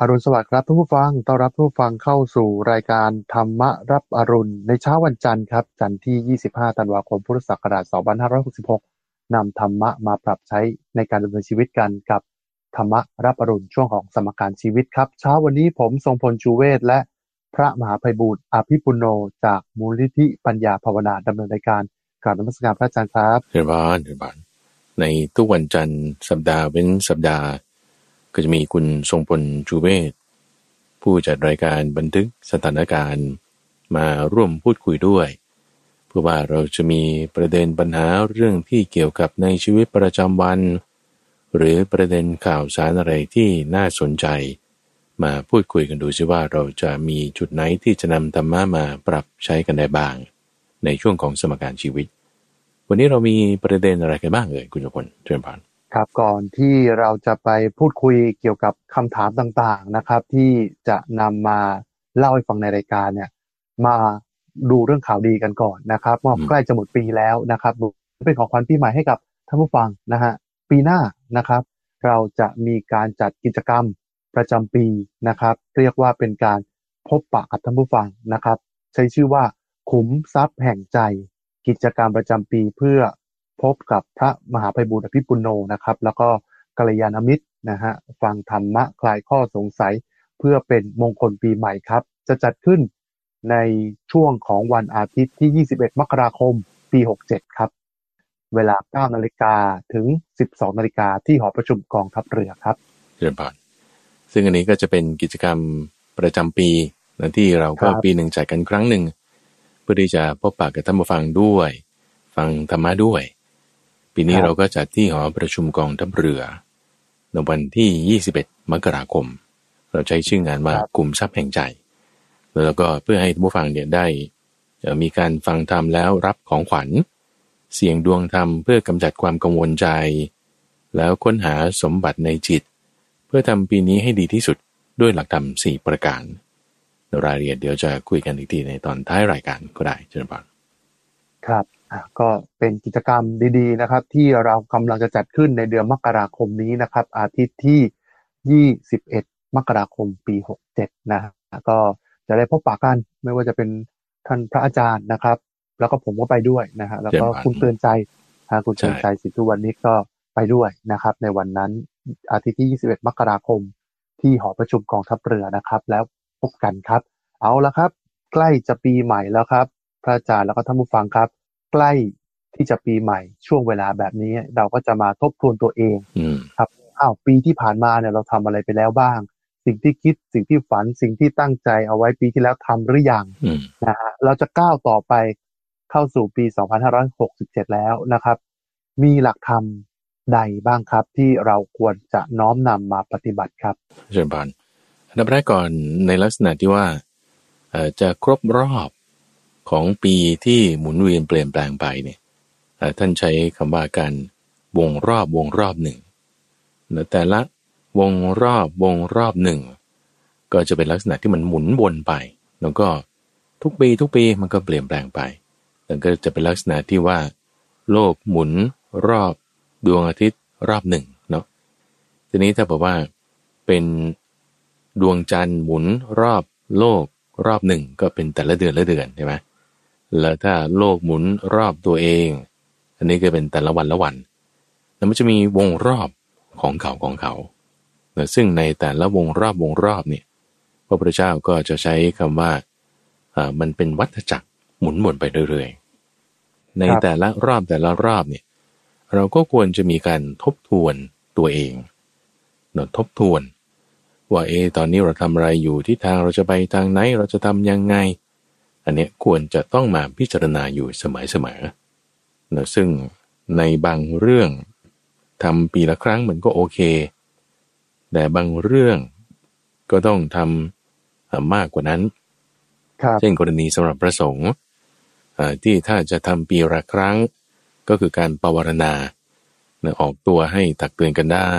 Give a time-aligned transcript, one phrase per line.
[0.00, 3.62] อรุณสวัสดิ์ครับทุกผู้ฟัง ต้อนรับทุกผู้ฟังเข้าสู่รายการธรรม
[3.92, 7.84] รับอรุณ ในเช้าวันจันทร์ครับ จันทร์ที่ 25 ธันวาคม พุทธศักราช
[8.58, 10.60] 2566 นำธรรมะมาปรับใช้
[10.96, 12.22] ในการดำเนินชีวิตกันกับ
[12.76, 16.98] ธรรมรับอรุณช่วงของสมการชีวิตครับ เช้าวันนี้ผมทรงพลชูเวศและ
[17.54, 19.04] พระมหาภัยบูตรอภิปุโน
[19.44, 21.82] จากมูลนิธิปัญญาภาวนาดำเนินรายการ
[22.22, 24.36] กราบนมัสการพระอาจารย์ครับเรียนบานเรียบาน
[25.00, 25.04] ใน
[25.36, 27.46] ทุกวันจันทร์สัปดาห์เว้นสัปดาห์
[28.36, 30.12] ก็จะมีคุณทรงพลจูเวศ
[31.02, 33.28] ผู้จัดรายการบันทึกสถานการณ์
[33.96, 35.28] มาร่วมพูดคุยด้วย
[36.06, 37.02] เพื่อว่าเราจะมี
[37.36, 40.60] ประเด็นปัญหาเรื่องที่เกี่ยวกับในชีวิตประจำวัน
[41.56, 44.26] หรือประเด็นข่าวสารอะไรที่น่าสนใจ
[45.22, 50.14] มาพูดคุยกันดูซิว่าเราจะมีจุดไหนที่จะนำธรรมะมาปรับใช้กันได้บ้าง
[50.84, 52.06] ในช่วงของสมการชีวิต
[52.88, 55.58] วันนี้เรามีประเด็นอะไรกันบ้างเอ่ยคุณจุพลเชิญผ่าน
[55.94, 60.50] ครับก่อนที่เราจะไปพูดคุยเกี่ยวกับคำถามต่างๆนะครับ ที่
[60.88, 61.58] จะนำมา
[62.18, 63.30] เล่าให้ฟังในรายการเนี่ย
[63.86, 63.96] มา
[64.70, 67.74] ดูเรื่องข่าวดีกันก่อนนะครับว่าใกล้จะหมดปีแล้วนะครับ
[68.24, 70.32] เป็นของขวัญปีใหม่ให้กับท่านผู้ฟังนะฮะ
[70.70, 70.98] ปีหน้า
[71.36, 71.62] นะครับ
[72.04, 73.84] เราจะมีการจัดกิจกรรม
[74.36, 74.86] ประจำปี
[75.28, 76.58] นะครับ เรียกว่าเป็นการ
[77.08, 78.58] พบปะกับท่านผู้ฟังนะครับ
[78.94, 79.44] ใช้ชื่อว่า
[79.90, 80.98] ขุมทรัพย์แห่งใจ
[81.66, 83.00] กิจกรรมประจำปีเพื่อ
[83.62, 86.28] พบกับพระมหาภัยบุญอภิปุโนนะครับ แล้วก็
[86.78, 89.94] กัลยาณมิตรนะฮะฟังธรรมะคลายข้อสงสัย
[90.38, 92.80] เพื่อเป็นมงคลปีใหม่ครับ จะจัดขึ้น
[93.50, 93.56] ใน
[94.12, 96.54] ช่วงของวันอาทิตย์ที่ 21 มกราคม
[96.92, 97.70] ปี 67 ครับ
[98.54, 99.54] เวลา 9 นาฬิกา
[99.94, 100.06] ถึง
[100.42, 102.76] 12 นาฬิกาที่หอประชุมกองทัพเรือครับ
[103.18, 103.54] เรียนผ่าน
[104.32, 105.58] ซึ่งอันนี้ก็จะเป็นกิจกรรม
[106.18, 106.68] ประจำปี
[107.20, 109.02] นะที่เราก็ปีหนึ่งจัดกันครั้งหนึ่ง
[109.82, 111.70] เพื่อที่จะพบปะกับท่านผู้ฟังด้วย
[112.36, 113.22] ฟังธรรมะด้วย
[114.18, 116.42] ปีนี้เราก็จัดที่หอประชุมกองทัพเรือ
[117.32, 119.26] ในวันที่ 21 มกราคม
[119.92, 121.60] เราใช้ชื่องานว่ากลุ่มทรัพย์แห่งใจ
[122.64, 124.06] แล้วก็เพื่อให้ผู้ฟังเนี่ยได้
[125.02, 126.88] มีการฟังธรรมแล้วรับของขวัญ
[127.74, 129.86] เสียงดวงธรรมเพื่อกำจัดความกังวลใจ
[130.96, 132.62] แล้วค้นหาสมบัติในจิต
[133.26, 134.56] เพื่อทำปีนี้ให้ดีที่สุด
[135.00, 136.22] ด้วยหลักธรรมสี่ประการ
[137.24, 140.44] รายละเอียดเดี๋ยวจะคุยกันอีกทีในตอนท้ายรายการก็ได้เชิญฟัง
[141.46, 141.75] ครับ
[142.20, 143.22] ก็เป็นกิจกรรม
[143.58, 150.36] ดีๆนะครับ ที่เรากำลังจะจัดขึ้นในเดือนมกราคมนี้นะครับ อาทิตย์ที่ 21 มกราคมปี
[150.72, 151.32] 67นะฮะ
[151.68, 151.78] ก็
[152.28, 153.68] จะได้พบปะกันไม่ว่าจะเป็น
[154.26, 155.36] ท่านพระอาจารย์นะครับ
[155.80, 157.86] แล้วก็ผมก็ไปด้วยนะฮะแล้วก็คุณเตือนใจ
[158.48, 159.94] ทางคุณเตือนใจสิทธุวันนี้ก็
[160.34, 161.70] ไปด้วยนะครับ ในวันนั้น
[162.32, 163.60] อาทิตย์ที่ 21 มกราคม
[164.20, 166.02] ที่หอประชุมกองทัพเรือนะครับ แล้ว
[166.40, 167.02] พบกันครับ
[167.40, 167.90] เอาละครับ
[168.32, 169.66] ใกล้จะปีใหม่แล้วครับ
[170.04, 171.28] พระอาจารย์แล้วก็ท่านผู้ฟังครับ
[171.76, 171.92] ใกล้
[172.54, 175.96] ที่จะปีใหม่ช่วงเวลาแบบนี้ เราก็จะมาทบทวนตัวเอง
[176.58, 176.68] ครับ
[177.00, 179.18] อ้าวปีที่ผ่านมาเนี่ยเราทำอะไรไปแล้วบ้าง
[179.66, 183.24] สิ่งที่คิดสิ่งที่ฝันสิ่งที่ตั้งใจเอาไว้ปีที่แล้วทำหรือยัง
[183.84, 185.14] นะฮะเราจะก้าวต่อไป
[185.90, 186.44] เข้าสู่ปี
[187.08, 188.36] 2567 แล้วนะครับ
[189.02, 189.64] มีหลักธรรม
[190.32, 193.74] ใดบ้างครับ ที่เราควรจะน้อมนำมาปฏิบัติครับ
[194.12, 194.48] เชิญบาน
[195.10, 195.68] อันดับแรกก่อน
[196.06, 196.84] ในลักษณะที่ว่า
[198.00, 198.88] จะครบรอบ
[199.70, 202.18] ของปีที่หมุนเวียนเปลี่ยนแปลงไปเนี่ย
[202.98, 204.12] ท่านใช้คำว่าการ
[204.78, 205.98] วงรอบวงรอบหนึ่ง
[207.10, 207.40] แต่ละ
[207.98, 208.12] วง
[208.42, 209.60] รอบวงรอบหนึ่ง
[210.52, 212.12] ก็จะเป็นลักษณะที่มันหมุนวนไป
[212.60, 212.88] แล้วก็
[213.62, 215.20] ทุกปีทุกปีมันก็เปลี่ยนแปลงไป
[215.86, 217.18] แล้วก็จะเป็นลักษณะที่ว่า
[217.92, 218.50] โลกหมุน
[219.08, 219.34] รอบ
[219.86, 221.44] ดวงอาทิตย์รอบหนึ่งเนาะ
[222.30, 222.94] ทีนี้ถ้าบอกว่า
[223.66, 223.84] เป็น
[225.00, 225.84] ดวงจันทร์หมุน
[226.20, 226.42] รอบ
[226.78, 227.04] โลก
[227.46, 229.34] รอบหนึ่งก็เป็นแต่ละเดือนละเดือนใช่ไหม
[230.20, 231.24] แล้วถ้าโลกหมุน
[231.54, 232.28] รอบตัวเอง
[232.96, 234.14] อันนี้ก็เป็นแต่ละวันละวัน
[234.96, 236.08] แล้วมันจะมีวงรอบ
[236.60, 237.34] ของเขาของเขา
[238.34, 240.24] ซึ่งในแต่ละวงรอบวงรอบเนี่ย
[240.86, 242.52] พระพุทธเจ้าก็จะใช้คำว่า
[243.36, 244.46] อ่า มันเป็นวัฏจักร
[244.80, 248.44] หมุนวนไปเรื่อยๆ ในแต่ละรอบแต่ละรอบเนี่ย
[249.14, 250.94] เราก็ควรจะมีการทบทวน
[251.38, 251.72] ตัวเอง
[252.72, 253.42] เนาะทบทวน
[254.32, 257.96] ว่าเอตอนนี้เราทำอะไรอยู่ที่ทางเราจะไปทางไหนเราจะทำยังไง
[258.86, 262.88] อันนี้ควรจะต้องมาพิจารณาอยู่เสมอๆนะซึ่ง
[263.56, 264.50] ในบางเรื่อง
[265.42, 266.78] ทำปีละครั้งมันก็โอเค
[268.12, 268.98] แต่บางเรื่อง
[269.90, 272.02] ก็ต้องทำมากกว่านั้น
[273.20, 274.50] เช่นกรณีสำหรับพระสงฆ์
[275.62, 277.16] ที่ถ้าจะทำปีละครั้ง
[277.88, 278.92] ก็คือการปวารณา
[280.00, 281.52] ออกตัวให้ตักเตือนกันได้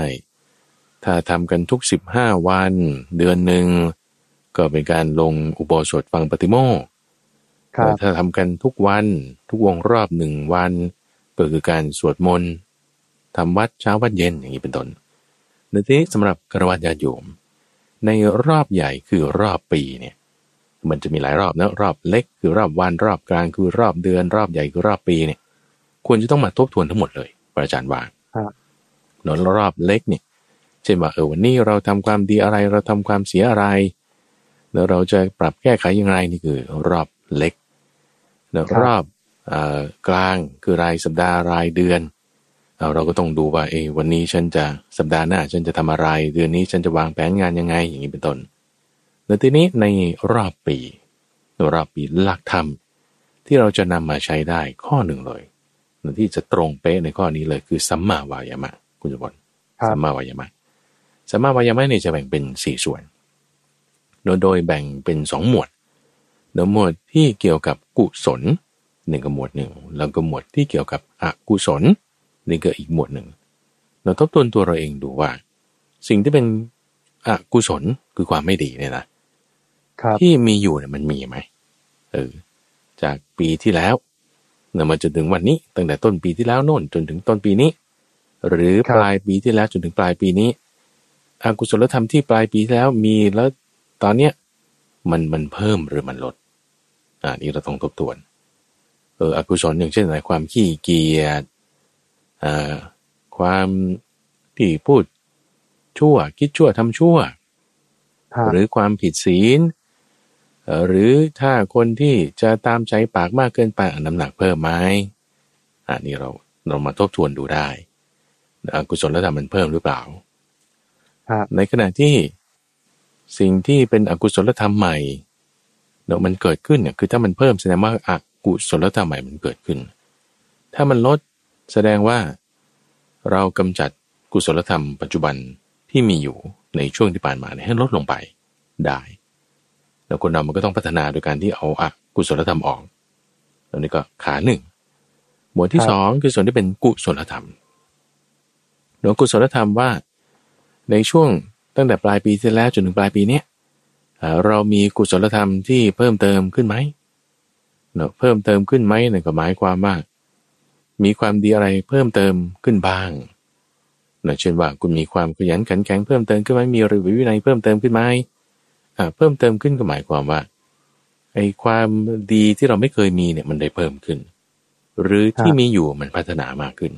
[1.04, 2.74] ถ้าทำกันทุกสิบห้าวัน
[3.18, 3.68] เดือนหนึ่ง
[4.58, 6.80] ก็เป็นการลงอุโบสถฟังปฏิโมก
[8.02, 9.06] ถ้าทำกันทุกวัน
[9.50, 10.74] ทุกวงรอบหนึ่งวัน
[11.38, 12.52] ก็คือการสวดมนต์
[13.38, 14.88] ทำวัดเช้าวัดเย็นอย่างนี้เป็นต้น
[15.72, 17.24] ในที่สำหรับกระวัตญาโยม
[18.06, 18.10] ใน
[18.48, 20.16] รอบใหญ่คือรอบปีเนี่ย
[20.90, 25.40] มันจะมีหลายรอบนะรอบเล็กคือรอบวันรอบกลางคือรอบเดือน รอบใหญ่คือรอบปีเนี่ย
[26.08, 28.02] ควรจะต้องมาทบทวนทั้งหมดเลยอาจารย์ว่า
[29.24, 29.28] หน
[29.58, 30.24] รอบเล็กเนี่ย
[30.84, 33.66] เช่นว่าเออวันนี้เราทำความดีอะไรเราทำความเสียอะไร
[34.74, 36.60] แล้วเราจะปรับแก้ไขยังไงนี่คือ
[36.90, 37.08] รอบ
[37.38, 37.54] เล็ก
[38.54, 39.04] แล้วรอบ
[40.08, 42.02] กลางคือรายสัปดาห์รายเดือน
[42.78, 44.66] เราเราก็ต้องดูว่าเอวันนี้ฉันจะ
[44.98, 48.38] สัปดาห์หน้าฉันจะทำอะไร เดือนนี้ฉันจะวางแผนงานยังไง อย่างนี้เป็นต้น
[49.26, 49.86] แล้วทีนี้ใน
[50.34, 50.78] รอบปี
[51.74, 52.68] รอบปีหลักธรรม
[53.46, 55.42] ที่เราจะนำมาใช้ได้ข้อหนึ่งเลย
[56.20, 58.72] ที่จะตรงเป๊ะในข้อนี้เลยคือสัมมาวายามะ
[59.02, 59.34] คุณจุบล
[59.90, 60.48] สัมมาวายามะ
[61.32, 63.02] สัมมาวายามะเนี่ยจะแบ่งเป็นสี่ส่วน
[64.44, 65.70] โดยแบ่งเป็นสองหมวด
[66.72, 68.42] หมวดที่เกี่ยวกับกุศล
[69.08, 71.84] หนึ่งกับหมวดหนึ่ง แล้วก็หมวดที่เกี่ยวกับอกุศล
[72.50, 73.28] นี่ก็อีกหมวดหนึ่ง
[74.04, 75.30] เราทบทวนตัวเราเองดูว่า
[76.08, 76.46] สิ่งที่เป็น
[77.28, 77.84] อกุศล
[78.16, 79.04] คือความไม่ดีเนี่ยนะ
[80.20, 81.38] ที่มีอยู่เนี่ยมันมีไหม
[82.14, 82.32] เออ
[83.02, 83.96] จากปีที่แล้ว
[84.74, 87.70] เนี่ยมาจนถึงวันนี้ ตั้งแต่ต้นปีที่แล้วโน่นจนถึงต้นปีนี้
[88.48, 90.50] หรือปลายปีที่แล้วจนถึงปลายปีนี้
[91.44, 93.48] อกุศลธรรมที่ปลายปีที่แล้วมีแล้ว
[94.04, 94.32] ตอนเนี้ย
[95.12, 96.36] มันมันเพิ่มหรือมันลด
[97.24, 98.16] อ่านี่เราต้องทบทวน
[99.18, 101.44] เอออกุศลอย่างเช่นอะไรความขี้เกียจ
[102.44, 102.74] อ่า
[103.38, 103.68] ความ
[104.58, 105.04] ที่พูด
[106.00, 107.18] ชั่ว คิดชั่วทำชั่ว
[108.52, 109.60] หรือความผิดศีล
[110.88, 114.72] หรือถ้าคนที่จะตามใจปากมากเกินไปน้ำหนักเพิ่มไหม
[115.88, 116.30] อันนี้เรา
[116.68, 117.68] เรามาทบทวนดูได้
[118.76, 120.02] อกุศลธรรมมันเพิ่มหรือเปล่า
[121.56, 122.16] ในขณะที่
[123.40, 124.98] สิ่งที่เป็นอกุศลธรรมใหม่
[126.08, 128.10] เนาะมันเกิดขึ้นเนี่ยคือถ้ามันเพิ่มแสดงว่าอ
[128.46, 129.80] กุศลธรรมใหม่มันเกิดขึ้น
[130.76, 131.20] ถ้ามันลด
[131.74, 132.18] แสดงว่า
[133.32, 133.90] เรากำจัด
[134.34, 135.36] กุศลธรรมปัจจุบัน
[135.92, 136.38] ที่มีอยู่
[136.78, 138.14] ในช่วงที่ผ่านมาให้ลดลงไป
[138.86, 139.00] ได้
[140.08, 141.84] แล้วคนเรามันก็ต้องพัฒนาโดยการที่เอาอ
[142.16, 142.82] กุศลธรรมออก
[143.68, 144.60] แล้วนี่ก็ขาหนึ่ง
[145.54, 147.46] หมวดที่สองคือส่วนที่เป็นกุศลธรรม
[149.00, 149.90] หลวงกุศลธรรมว่า
[150.92, 151.30] ในช่วง
[151.76, 153.40] ตั้งแต่ปลายปีที่แล้วจนถึงปลายปีนี้
[154.46, 156.76] เรามีกุศลธรรมที่เพิ่มเติมขึ้นไหม
[157.96, 159.96] เนาะเพิ่มเติมขึ้นไหมนั่นก็หมายความว่า
[161.04, 162.34] มีความดีอะไรเพิ่มเติม
[162.64, 163.10] ขึ้นบ้าง
[164.24, 168.02] เนาะเช่นว่าคุณมีความขยันขันแข็งเพิ่มเติมขึ้นไหมมีระเบียบวินัยเพิ่มเติมขึ้นไหม
[168.98, 170.40] อ่าเพิ่มเติมขึ้นก็หมายความว่า
[171.34, 171.88] ไอ้ความ
[172.34, 174.20] ดีที่เราไม่เคยมีเนี่ยมันได้เพิ่มขึ้น
[175.04, 176.94] หรือที่มีอยู่มันพัฒนามากขึ้น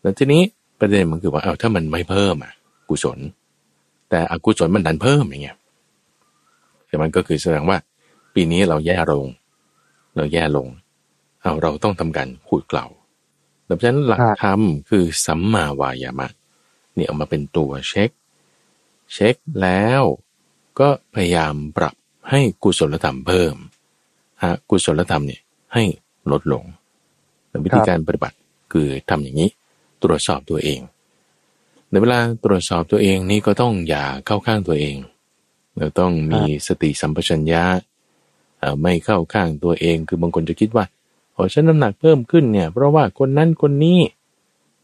[0.00, 0.42] แล้วทีนี้
[0.80, 2.52] ประเด็นมันคือว่าเอาถ้ามันไม่เพิ่มอะ
[2.88, 3.18] กุศล
[4.10, 5.56] แต่อกุศลมันดันเพิ่มอย่างเงี้ย
[6.90, 7.78] แต่มันก็คือแสดงว่า
[8.34, 9.26] ปีนี้เราแย่ลง
[10.16, 10.68] เราแย่ลง
[11.42, 12.86] เอาเราต้องทำการขูดเกลา
[13.68, 16.28] ดังนั้นหลักธรรมคือสัมมาวายามะ
[16.96, 18.10] นี่เอามาเป็นตัวเช็ค
[19.12, 20.02] เช็คแล้ว
[20.80, 21.94] ก็พยายามปรับ
[22.30, 23.54] ให้กุศลธรรมเพิ่ม
[24.42, 25.42] อกุศลธรรมเนี่ย
[25.74, 25.84] ให้
[26.30, 26.64] ลดลง
[27.64, 28.36] วิธีการปฏิบัติ
[28.72, 29.50] คือทำอย่างนี้
[30.02, 30.80] ตรวจสอบตัวเอง
[31.90, 34.96] ในเวลาตรวจสอบตัวเองนี่ก็ต้องอย่าเข้าข้างตัวเอง
[35.76, 37.64] เราต้องมีสติสัมปชัญญะ
[38.82, 40.84] ไม่เข้าข้างตัวเองคือบางคนจะคิดว่า
[41.32, 44.00] โอ้ฉันน้ำหนักเพิ่มขึ้นเนี่ย เพราะว่าคนนั้นคนนี้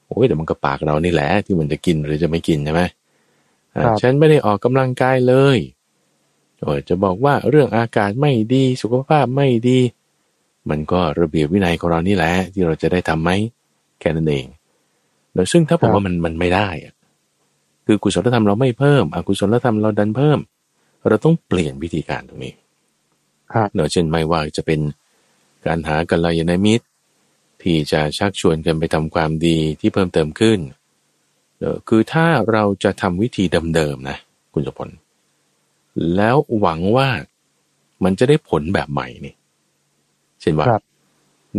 [0.06, 2.82] โอ้ยแต่มันก็ปากเรานี่แหละ ที่มันจะกินหรือจะไม่กินใช่ไหม
[4.02, 5.58] ฉันไม่ได้ออกกำลังกายเลย
[6.60, 9.78] โอ้จะบอกว่าเรื่องอากาศไม่ดีสุขภาพไม่ดี
[10.70, 13.30] มันก็ระเบียบวินัยของเรานี่แหละ ที่เราจะได้ทํำไหม
[14.00, 14.46] แค่นั้นเอง
[15.34, 16.94] แล้วซึ่งถ้าผมว่ามันมันไม่ได้อะ
[17.86, 20.38] คือกุศลธรรมเราไม่เพิ่มอกุศลธรรมเราดันเพิ่ม
[21.08, 22.54] เราต้องเปลี่ยนวิธีการตรงนี้
[23.74, 24.80] เนอะเช่นไม่ว่าจะเป็น
[25.66, 26.86] การหากัลยาณมิตร
[27.62, 30.58] ที่จะชักชวนกันไปทำความดีที่เพิ่มเติมขึ้น
[31.58, 34.16] เนอะคือถ้าเราจะทำวิธีเดิมๆนะ
[34.52, 34.88] คุณสมพล
[36.16, 37.08] แล้วหวังว่า
[38.04, 39.34] มันจะได้ผลแบบใหม่นี่
[40.40, 40.66] เช่นว่า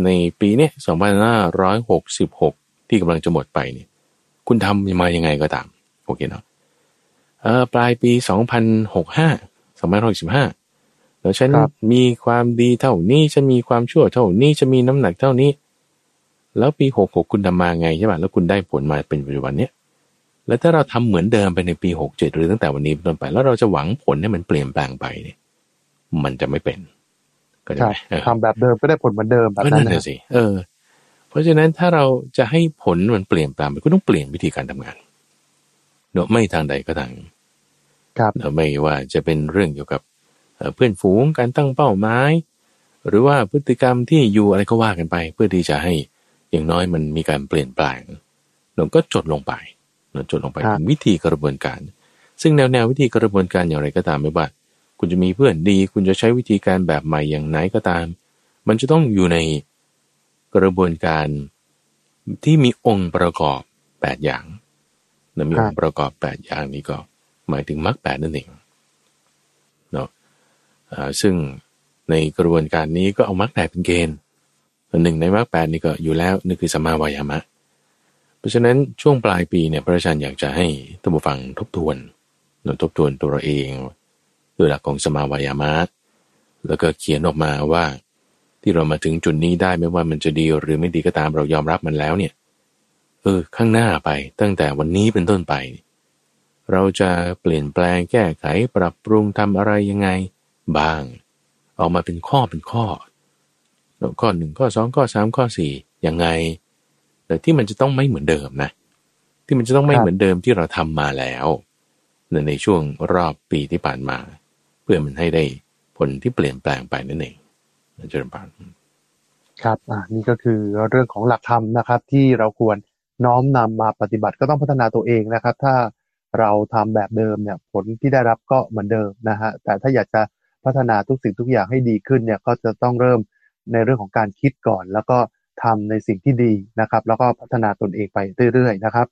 [0.04, 0.08] ใน
[0.40, 2.54] ปีนี้สองพันห้าร้อยหกสิบหก
[2.88, 3.86] ที่กำลังจะหมดไปนี่
[4.48, 5.66] คุณทำมายังไงก็ตาม
[6.06, 6.42] โอเคเนาะ
[7.42, 8.64] เออปลายปีสองพัน
[8.94, 9.28] หกห้า
[9.80, 10.44] สองพันหกสิบห้า
[11.20, 11.50] แล้วฉัน
[11.92, 15.50] มีความดีเท่านี้ฉันมีความชั่วเท่านี้จะมีน้ำหนักเท่านี้
[16.58, 19.70] แล้วปีหกหกคุณทำมาไงใช่ไหมแล้วคุณได้ผลมาเป็นปัจจุบันเนี้ย
[20.46, 25.36] แล้วถ้าเราทำเหมือนเดิมไปในปีหกเจ็ดหรือตั้งแต่วันนี้เป็นต้นไป แล้วเราจะหวังผลให้มันเปลี่ยนแปลงไปเนี่ย
[26.24, 26.78] มันจะไม่เป็น
[27.66, 27.90] ก็ได้
[28.26, 30.54] ทำแบบเดิมก็ได้ผลเหมือนเดิมแบบนั้นนะสิเออ
[31.28, 32.04] เพราะฉะนั้นถ้าเรา
[32.38, 37.12] จะให้ผลมันเปลี่ยนแปลงไปก็ต้องเปลี่ยนวิธีการทำงานเนาะไม่ทางใดก็ทาง
[38.18, 40.00] ครับเนาะไม่ว่าจะเป็นเรื่องเกี่ยวกับ
[40.74, 42.32] เพื่อนฝูงการตั้งเป้าหมาย
[43.08, 45.94] หรือว่าพฤติกรรมที่อยู่อะไรก็ว่ากันไป เพื่อที่จะให้
[46.50, 48.00] อย่างน้อยมันมีการเปลี่ยนแปลง
[48.76, 49.52] เราก็จดลงไป
[50.12, 51.80] เราจดลงไปถึงวิธีกระบวนการ
[52.42, 54.46] ซึ่งแนวแนววิธีกระบวนการอย่างไรก็ตามไม่ว่า
[54.98, 58.04] คุณจะมีเพื่อนดี คุณจะใช้วิธีการแบบใหม่อย่างไหนก็ตาม
[58.68, 59.38] มันจะต้องอยู่ใน
[60.56, 61.26] กระบวนการ
[62.44, 63.60] ที่มีองค์ประกอบ
[63.92, 64.44] 8 อย่าง
[65.38, 66.96] นะมีองค์ประกอบ 8 อย่างนี้ก็
[67.50, 68.48] หมายถึงมรรคแปดนั่นเอง
[69.92, 70.08] เนาะ
[71.20, 71.34] ซึ่ง
[72.10, 74.16] ในกระบวนการนี้ก็เอามรรคแปดเป็นเกณฑ์
[75.02, 77.38] หนึ่งในมรรคแปดนี่ก็อยู่แล้วนี่คือสมาวายามะ
[78.38, 80.66] เพราะฉะนั้นช่วงปลายปีเนี่ยพระอาจารย์อยากจะให้
[81.02, 81.96] ท่านผู้ฟังทบทวน
[82.82, 83.68] ทบทวนตัวเราเอง
[84.56, 85.72] ด้วยหลักของสมาวายามะ
[86.66, 87.84] แล้วก็เขียนออกมาว่า
[88.62, 92.32] ที่เรามาถึงจุดนี้ได้ไม่ว่ามันจะดีหรือไม่ดีก็ตามเรายอมรับมันแล้วเนี่ย
[93.22, 94.10] เออข้างหน้าไป
[94.40, 95.54] ตั้งแต่วันนี้เป็นต้นไป
[96.72, 97.10] เราจะ
[97.40, 98.44] เปลี่ยนแปลงแก้ไข
[98.76, 100.08] ปรับปรุงทำอะไรยังไง
[100.78, 101.02] บ้าง
[101.78, 102.86] ออกมาเป็นข้อเป็นข้อ
[104.20, 105.72] ข้อหนึ่งข้อสองข้อสามข้อสี่
[106.06, 106.26] ยังไง
[107.26, 108.70] แต่ที่มันจะต้องไม่เหมือนเดิมนะ
[109.46, 111.46] ที่มันจะต้องไม่เหมือนเดิมที่เราทำมาแล้ว
[112.48, 112.82] ในช่วง
[113.12, 114.18] รอบปีที่ผ่านมา
[114.82, 115.44] เพื่อมันให้ได้
[115.96, 117.36] ผลที่เปลี่ยนแปลงไปนั่นเอง
[118.10, 118.48] เจริญพร
[119.62, 120.60] ครับ อ่า นี่ก็คือ
[120.90, 122.76] เรื่องของหลักธรรมนะครับ ที่เราควร
[123.24, 125.74] น้อมนำมาปฏิบัติก็ต้องพัฒนาตัวเองนะครับ ถ้า
[126.38, 130.22] เราทำแบบเดิมเนี่ยผลที่ได้รับก็เหมือนเดิมนะฮะแต่ถ้าอยากจะ
[130.64, 133.20] พัฒนาทุกสิ่งทุกอย่างให้ดีขึ้นเนี่ยก็จะต้องเริ่ม
[133.72, 135.18] ในเรื่องของการคิดก่อน แล้วก็
[135.62, 138.18] ทำในสิ่งที่ดีนะครับ แล้วก็พัฒนาตนเองไป
[138.54, 139.06] เรื่อยๆนะครับ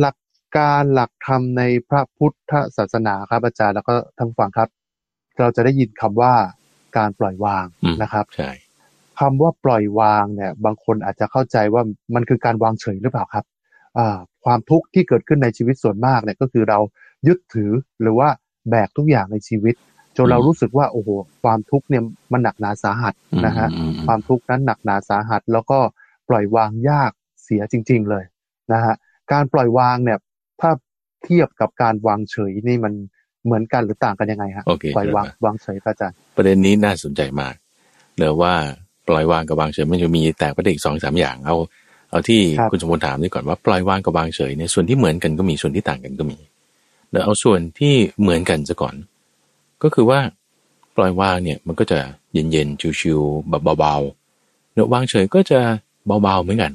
[0.00, 0.16] หลัก
[0.58, 4.68] การหลักธรรมในพระพุทธศาสนาครับอาจารย์แล้วก็ท่านฟังครับ
[5.38, 6.34] เราจะได้ยินคำว่า
[6.96, 7.66] การปล่อยวาง
[8.02, 8.50] นะครับใช่
[9.20, 11.82] คำว่าปล่อยวางเนี่ย บางคนอาจจะเข้าใจว่า
[12.14, 13.44] มันคือการวางเฉยหรือเปล่าครับ
[14.44, 16.78] ความทุกข์ที่เกิดขึ้นในชีวิตส่วนมากเนี่ยก็คือเรา
[17.26, 17.70] ยึดถือ
[18.02, 18.28] หรือว่า
[18.70, 19.74] แบกทุกอย่างในชีวิต
[20.16, 21.08] จนเรารู้สึกว่าโอ้โห
[21.42, 23.14] ความทุกข์เนี่ยมันหนักหนาสาหัส
[23.46, 23.68] นะฮะ
[24.06, 25.78] ความทุกข์นั้นหนักหนาสาหัส แล้วก็
[26.28, 27.10] ปล่อยวางยาก
[27.44, 28.24] เสียจริง ๆเลย
[28.72, 28.94] นะฮะ
[29.32, 30.18] การปล่อยวางเนี่ย
[30.60, 30.70] ถ้า
[31.24, 32.92] เทียบกับการวางเฉยนี่มัน
[33.44, 34.64] เหมือนกันหรือต่างกันยังไงฮะ
[34.96, 37.54] ปล่อยวางวางเฉยอาจารย์ประเด็นนี้น่าสนใจมาก
[38.16, 38.54] เนื่อว่า
[39.08, 41.56] ปล่อยวางกับวางเฉยมันจะมีแต่ประเด็นสองสามอย่างเอา
[42.10, 46.38] เอาที่คุณสมบูรณ์ถามนี่ก่อนว่าปล่อยวางกับวางเฉยเนี่ยส่วนที่เหมือนกันก็มีส่วนที่ต่างกันก็มี
[47.10, 48.94] เดี๋ยวเอาส่วนที่เหมือนกันซะก่อน
[49.82, 50.20] ก็คือว่า
[50.96, 51.98] ปล่อยวางเนี่ยมันก็จะ
[52.32, 55.60] เย็นๆชิวๆแบบเบาๆเนื้อวางเฉยก็จะ
[56.06, 56.72] เบาๆเหมือนกัน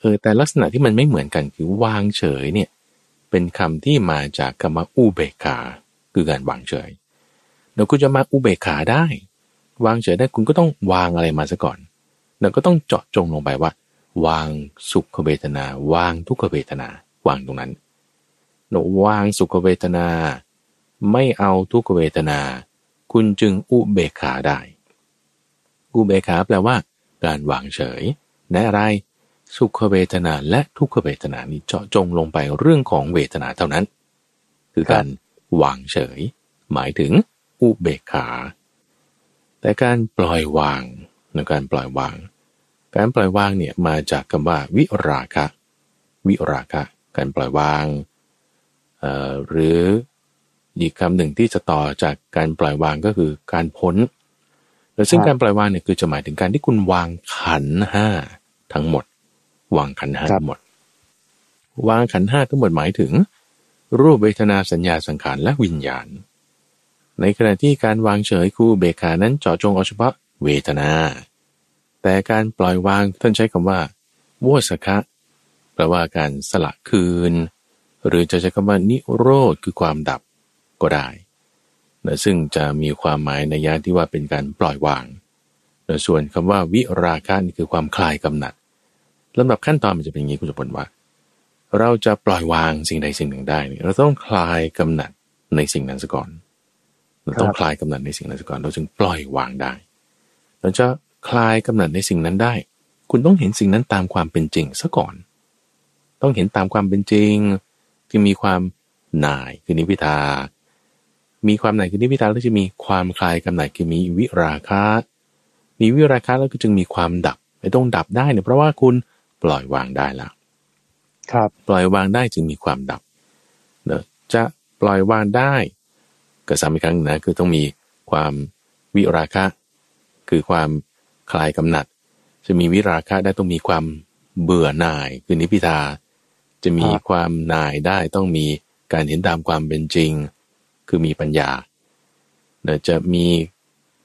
[0.00, 2.68] เออแต่ลักษณะที่มันไม่เหมือนกันคือวางเฉยเนี่ย
[3.30, 5.58] เป็นคำที่มาจากคำว่าอุเบกขา
[6.14, 6.90] คือการวางเฉย
[7.74, 9.04] เดี๋ยวคุณจะมาอุเบกขาได้
[9.84, 11.78] วางเฉยได้คุณก็ต้องวางอะไรมาซะก่อน
[12.38, 13.70] เดี๋ยวก็ต้องเจาะจงลงไปว่า
[14.26, 14.48] วาง
[14.90, 16.88] สุขเวทนา วางทุกขเวทนา
[17.26, 17.72] วางตรงนั้น
[18.70, 20.06] เดี๋ยวางสุขเวทนา
[21.12, 22.40] ไม่เอาทุกเวทนา
[23.12, 24.58] คุณจึงอุเบกขาได้
[25.94, 26.76] อุเบกขาแปลว่า
[27.24, 28.02] การวางเฉย
[28.52, 28.80] ในอะไร
[29.56, 33.84] สุขเวทนาและทุกขเวทนานี้เจาะจงลงไปเรื่องของเวทนาเท่านั้น
[34.74, 35.06] คือการ
[35.62, 36.18] วางเฉย
[36.72, 37.12] หมายถึง
[37.62, 38.26] อุเบกขา
[39.60, 40.82] แต่การปล่อยวาง
[41.34, 42.14] ในการปล่อยวาง
[42.96, 45.46] การปล่อยวางเนี่ยมาจากคำว่าวิราคะ
[46.26, 46.82] วิราคะ
[47.16, 47.84] การปล่อยวาง
[49.48, 49.82] หรือ
[50.80, 53.96] อีกคำหนึ่งที่จะต่อจากการปล่อยวางก็คือการพ้น
[54.94, 58.08] แล้วซึ่งการปล่อยวางเนี่ยคือจะหมายถึงการที่คุณวางขันห้า
[58.72, 59.04] ทั้งหมด
[59.76, 60.58] วางขันห้าทั้งหมด
[61.88, 63.12] วางขันห้าทั้งหมดหมายถึง
[64.00, 66.06] รูปเวทนาสัญญาสังขารและวิญญาณ
[67.20, 70.90] ในขณะที่การวางเฉยคู่เบคานั้นเจาะจงเอาเฉพาะเวทนา
[72.02, 73.80] แต่การปล่อยวางท่านใช้คำว่า
[74.44, 74.96] วัสคะ
[75.74, 77.32] แปลว่าการสละคืน
[78.06, 80.20] หรือจะใช้คำว่านิโรธคือความดับ
[80.82, 81.08] ก็ได้
[82.06, 85.04] นะซึ่งจะมีความหมายในยะที่ว่าเป็นการปล่อยวาง
[85.88, 88.54] นะส่วนคำว่าวิราคะนี่คือความคลายกำหนัด
[89.38, 90.86] ลำดับขั้นตอนมันจะเป็นอย่างนี้คุณจะบอกว่า
[91.78, 95.10] เราจะปล่อยวางสิ่งใดสิ่งหนึ่งได้ เราต้องคลายกำหนัด
[95.56, 96.28] ในสิ่งนั้นซะก่อน
[97.28, 99.72] เราต้องคลายกำหนัดในสิ่งนั้นซะก่อนเราจึงปล่อยวางได้
[100.60, 100.86] เราจะ
[101.28, 102.54] คลายกำหนัดในสิ่งนั้นได้
[103.10, 105.14] คุณต้องเห็นสิ่งนั้นตามความเป็นจริงซะก่อน
[106.22, 107.34] ต้องเห็นตามความเป็นจริง
[108.08, 108.60] ที่มีความ
[109.20, 110.18] หน่ายคือนิพิทา
[111.48, 114.84] มีความหน่ายคือนิพิทาแล้วจะมีความคลายกำหนัดคือมีวิราคะ
[115.80, 118.94] มีวิราคะแล้วก็จึงมีความดับไอ้ตรงดับได้เนี่ยเพราะว่าคุณ
[119.42, 120.32] ปล่อยวางได้แล้ว
[121.32, 123.02] ครับ ปล่อยวางได้จึงมีความดับ
[123.86, 124.42] เนอะจะ
[124.80, 125.54] ปล่อยวางได้
[126.48, 127.62] ก็ซ้ำอีกครั้งนะคือต้องมี
[128.10, 128.32] ความ
[128.96, 129.44] วิราคะ
[130.28, 130.68] คือความ
[131.30, 131.86] คลายกำหนัด
[132.46, 133.84] จะมีวิราคะได้ต้องมีความ
[134.42, 135.78] เบื่อหน่ายคือนิพิทา
[136.64, 138.46] จะมีความหน่ายได้ต้องมี
[138.92, 140.12] การเห็นตามความเป็นจริง
[140.88, 141.50] คือมีปัญญา
[142.64, 143.26] เนี่ยจะมี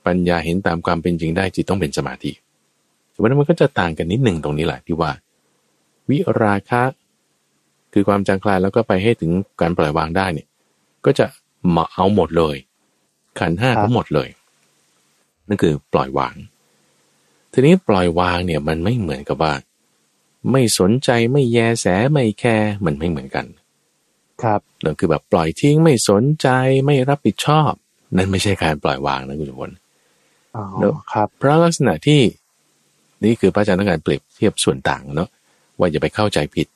[0.05, 2.31] ปัญญาเห็นตามความเป็นจริงได้จิตต้องเป็นสมาธิ
[3.11, 5.11] แต่ว่ามันก็จะต่างกันนิดหนึ่งตรงนี้แหละที่ว่า
[6.09, 6.83] วิราคะ
[7.93, 9.31] คือความจางคลายแล้วก็ไปให้ถึง
[9.61, 10.47] การปล่อยวางได้เนี่ย
[11.05, 11.25] ก็จะ
[11.75, 12.55] มาเอาหมดเลย
[13.39, 14.29] ขันห้าครับทั้งหมดเลย
[15.47, 16.35] นั่นคือปล่อยวาง
[17.51, 19.53] ทีนี้ปล่อยวางเนี่ยมันไม่เหมือนกับว่า
[20.51, 23.45] ไม่สนใจไม่แยแสไม่แคร์มันไม่เหมือนกัน
[24.43, 26.47] ครับนั่นคือแบบปล่อยทิ้งไม่สนใจ
[26.85, 27.71] ไม่รับผิดชอบ
[28.15, 29.71] นั่นไม่ใช่การปล่อยวางนะคุณจุพล
[30.55, 32.21] อ๋อเนอะครับเพราะลักษณะที่
[33.23, 35.29] นี่คือพระอาจารย์ต้องการเปรียบเทียบส่วนต่างเนาะ
[35.79, 36.67] ว่าอย่าไปเข้าใจผิด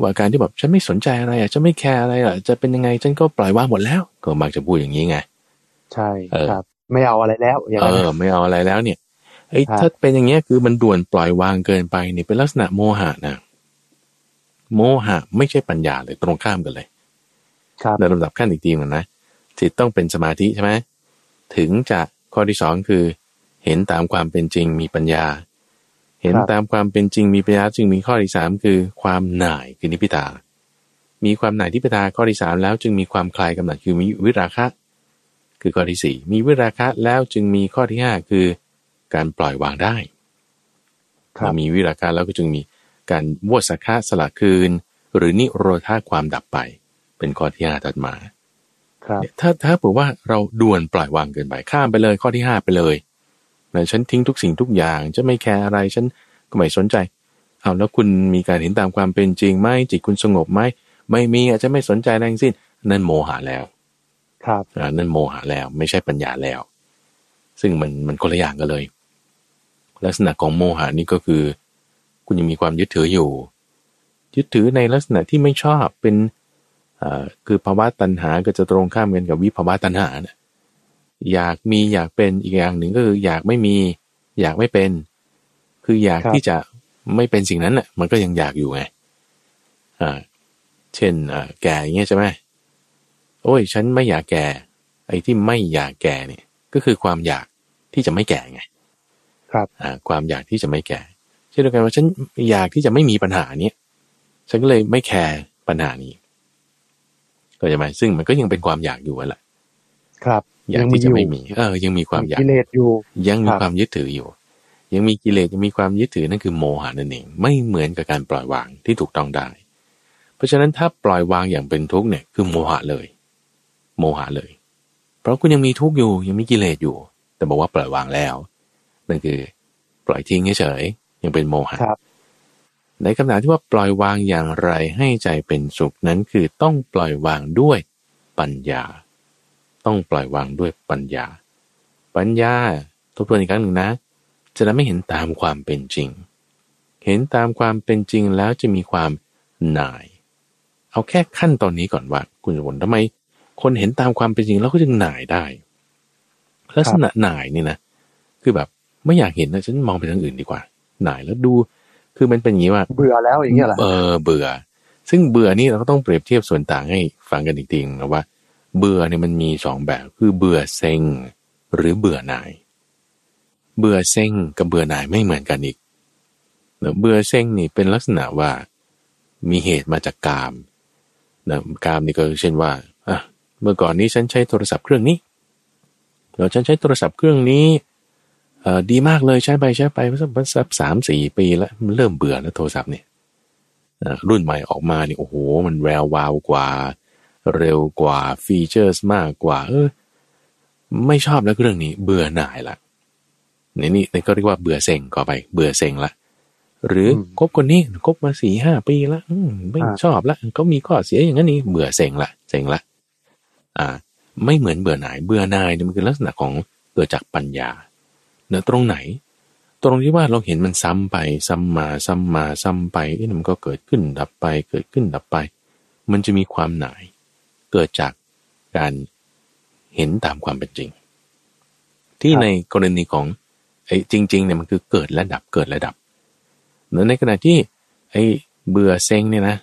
[0.00, 5.16] ว่าการที่แบบฉันไม่สนใจอะไรอะฉันไม่แคร์อะไรอะจะเป็นยังไงฉันก็ปล่อยวางหมดแล้ว ก็มักจะพูดอย่างนี้ไง
[5.94, 8.98] ใช่เออครับ ไม่เอาอะไรแล้วอย่างเอนั้นอไม่เอาอะไรแล้วเนี่ย
[9.50, 13.36] ไอ้ครับถ้าเป็นอย่างเงี้ยคือมันด่วนปล่อยวางเกินไปเนี่ยเป็นลักษณะโมหะนะ
[14.74, 16.86] โมหะไม่ใช่ปัญญาเลยตรงข้ามกันเลย
[17.82, 19.04] ครับในลำดับขั้นอีกทีหนึงนะ
[19.58, 20.72] จิตต้องเป็นสมาธิใช่ไหม
[21.56, 22.00] ถึงจะ
[22.34, 23.04] ข้อที่สองคือ
[23.64, 25.24] เห็นตามความเป็นจริงมีปัญญา
[26.22, 30.26] เห็นครับตามความเป็นจริงมีปัญญาจึงมีข้อที่สามคือความหน่ายคือนิพพิทา
[31.24, 34.66] มีความหน่ายนิพพิทาข้อที่สามแล้วจึงมีความคลายกำหนัดคือมีวิราคะ
[35.62, 38.46] คือข้อที่สี่มีวิราคะแล้วจึงมีข้อที่ห้าคือ
[39.14, 39.96] การปล่อยวางได้
[41.38, 42.60] ครับมีวิราคะแล้วก็จึงมี
[43.10, 44.70] การวสักคะสละคืน
[45.16, 46.58] หรือนิโรธาความดับไป
[47.18, 48.14] เป็นข้อที่ห้าถัดมา
[49.04, 52.94] ครับเนี่ยถ้าถ้าบอกว่าเราด่วนปล่อยวางเกินไปข้ามไปเลยข้อที่ห้าไปเลย
[53.74, 56.04] นะฉันทิ้งทุกสิ่งทุกอย่างจะไม่แคร์อะไรฉัน
[56.50, 56.96] ก็ไม่สนใจ
[57.62, 60.60] เอาแล้วคุณมีการเห็นตามความเป็นจริงไหมจิตคุณสงบไหม
[61.10, 62.52] ไม่มีอาจจะไม่สนใจอะไรทั้งสิ้น
[62.90, 63.64] นั่นโมหะแล้ว
[64.44, 66.60] ครับอ่านั่นโมหะแล้ว ไม่ใช่ปัญญาแล้ว
[67.60, 68.84] ซึ่งมันมันคนละอย่างกันเลย
[70.04, 71.42] ลักษณะของโมหะนี่ก็คือ
[72.26, 73.30] คุณยังมีความยึดถืออยู่
[74.36, 76.16] ยึดถือในลักษณะที่ไม่ชอบเป็น
[77.02, 80.34] อ่าคือภาวะตัณหาก็จะตรงข้ามกันกับวิภาวะตัณหานะ
[81.32, 83.76] อยากมีอยากเป็นอีกอย่างหนึ่งก็คืออยากไม่มี
[84.40, 84.90] อยากไม่เป็น
[85.84, 86.56] คืออยากครับที่จะ
[87.16, 88.80] ไม่เป็นสิ่งนั้นแหละมันก็ยังอยากอยู่ไง
[90.00, 90.18] อ่า
[90.94, 92.24] เช่นอ่าแก่อย่างเงี้ยใช่ไหม
[93.44, 94.46] โอ้ย ฉันไม่อยากแก่
[95.08, 96.42] ไอ้ที่ไม่อยากแก่เนี่ย
[96.74, 97.46] ก็คือความอยาก
[97.94, 98.60] ที่จะไม่แก่ไง
[99.52, 101.00] ครับอ่าความอยากที่จะไม่แก่
[101.50, 102.04] เช่นเดียวกันว่าฉัน
[102.50, 103.74] อยากที่จะไม่มีปัญหาเนี้ย
[104.50, 105.38] ฉันก็เลยไม่แคร์
[105.68, 106.12] ปัญหานี้
[107.60, 109.40] ก็จะหมายซึ่งมันก็ยังเป็นความอยากอยู่อะแหละ
[110.24, 112.90] ครับ อยากที่จะไม่มี เออ ยังมีความอยากกิเลสอยู่
[113.28, 114.28] ยังมีครับความยึดถืออยู่
[114.94, 119.48] ยังมีกิเลสยังมีความยึดถือนั่นคือโมหะนั่นเองไม่เหมือนกับการปล่อยวางที่ถูกต้องได้
[120.36, 123.06] เพราะฉะนั้นถ้าปล่อยวางอย่างเป็นทุกข์เนี่ยคือโมหะเลย
[123.98, 124.50] โมหะเลย
[125.20, 126.96] เพราะคุณยังมีทุกข์อยู่ ยังมีกิเลสอยู่
[127.36, 128.34] แต่บอกว่าปล่อยวางแล้ว
[129.08, 129.38] นั่นคือ
[130.06, 131.98] ปล่อยทิ้งเฉยๆยังเป็นโมหะครับ
[133.02, 137.78] ในคำถามที่ว่าปล่อยวางอย่างไรให้ใจเป็นสุขนั้นคือต้องปล่อยวางด้วย
[138.38, 138.84] ปัญญา
[139.88, 141.26] ต้องปล่อยวางด้วยปัญญา
[142.16, 142.54] ปัญญา
[143.16, 143.88] ทบทวนอีกครั้งหนึ่งนะ
[144.56, 146.08] จะทำให้เห็นตามความเป็นจริง
[147.04, 149.10] เห็นตามความเป็นจริงแล้วจะมีความ
[149.72, 150.04] หน่าย
[150.90, 152.96] เอาแค่ขั้นตอนนี้ก่อนว่า คุณจะบ่นทำไม
[153.62, 155.44] คนเห็นตามความเป็นจริงแล้วก็จึงหน่ายได้
[156.76, 157.76] ลักษณะหน่ายนี่นะ
[158.42, 158.68] คือแบบ
[159.06, 160.60] ไม่อยากเห็นนะฉันมองไปทางอื่นดีกว่า
[161.04, 161.52] หน่ายแล้วดู
[162.16, 164.46] คือมันเป็นอย่างนี้ว่า เบื่อแล้วอย่างเงี้ยเหรอเออเบื่อ
[165.10, 168.22] ซึ่งเบื่อนี่เราก็ต้องเปรียบเทียบส่วนต่างให้ฟังกันอีกทีนะว่า
[168.78, 171.00] เบื่อเนี่ยมันมีสองแบบคือเบื่อเซ็ง
[171.76, 172.50] หรือเบื่อหน่าย
[173.78, 175.76] เบื่อเซ็งกับเบื่อหน่ายไม่เหมือนกันอีก
[176.78, 178.50] เนอะเบื่อเซ็งนี่เป็นลักษณะว่า
[179.50, 180.52] มีเหตุมาจากกาม
[181.48, 182.72] นะกามนี่ก็เช่นว่า
[183.08, 183.18] อะ
[183.62, 185.16] เมื่อก่อนนี้ฉันใช้โทรศัพท์เครื่องนี้
[186.36, 187.66] แล้วฉันใช้โทรศัพท์เครื่องนี้
[188.62, 193.04] เอ่อดีมากเลยใช้ไปใช้ไปสักสักสามสี่ปีแล้วมันเริ่มเบื่อแล้วโทรศัพท์เนี่ย
[194.02, 195.34] อะรุ่นใหม่ออกมาเนี่ยโอ้โห
[195.66, 196.66] มันแวววาวกว่า
[197.56, 199.86] เร็วกว่าฟีเจอร์สมากกว่า เออ
[201.06, 202.76] ไม่ชอบแล้วเรื่องนี้ เบื่อหน่ายละ
[203.78, 206.12] นี่นี่นี่ก็เรียกว่าเบื่อเซ็งก็ไป เบื่อเซ็งละ
[206.88, 212.80] หรืออมคบคนนี้คบมาสี่ห้าปีละอืมไม่อ่าชอบละเขามีข้อเสียอย่างนั้นนี่เบื่อเซ็งละเซ็งละ
[213.78, 213.86] อ่า
[214.44, 216.52] ไม่เหมือนเบื่อหน่าย เบื่อหน่ายเนี่ยมันคือลักษณะของ
[216.94, 217.70] เกิดจากปัญญา
[218.48, 218.96] เนื้อตรงไหน
[219.82, 221.16] ตรงที่ว่าเราเห็นมันซ้ำไป
[221.48, 225.36] ซ้ำมาซ้ำมาซ้ำไปเอ๊ะมันก็เกิดขึ้นดับไป เกิดขึ้นดับไป
[226.10, 227.02] มันจะมีความหน่าย
[227.72, 228.12] เกิดจาก
[228.76, 228.92] การ
[229.96, 230.90] เห็นตามความเป็นจริง
[232.20, 233.26] ที่ครับในกรณีของ
[233.86, 235.94] ไอ้จริงๆเนี่ยมันคือเกิดและดับเกิดและดับ
[236.90, 237.56] เนื้อในขณะที่
[238.12, 238.22] ไอ้
[238.70, 239.56] เบื่อเซ็งเนี่ยนะ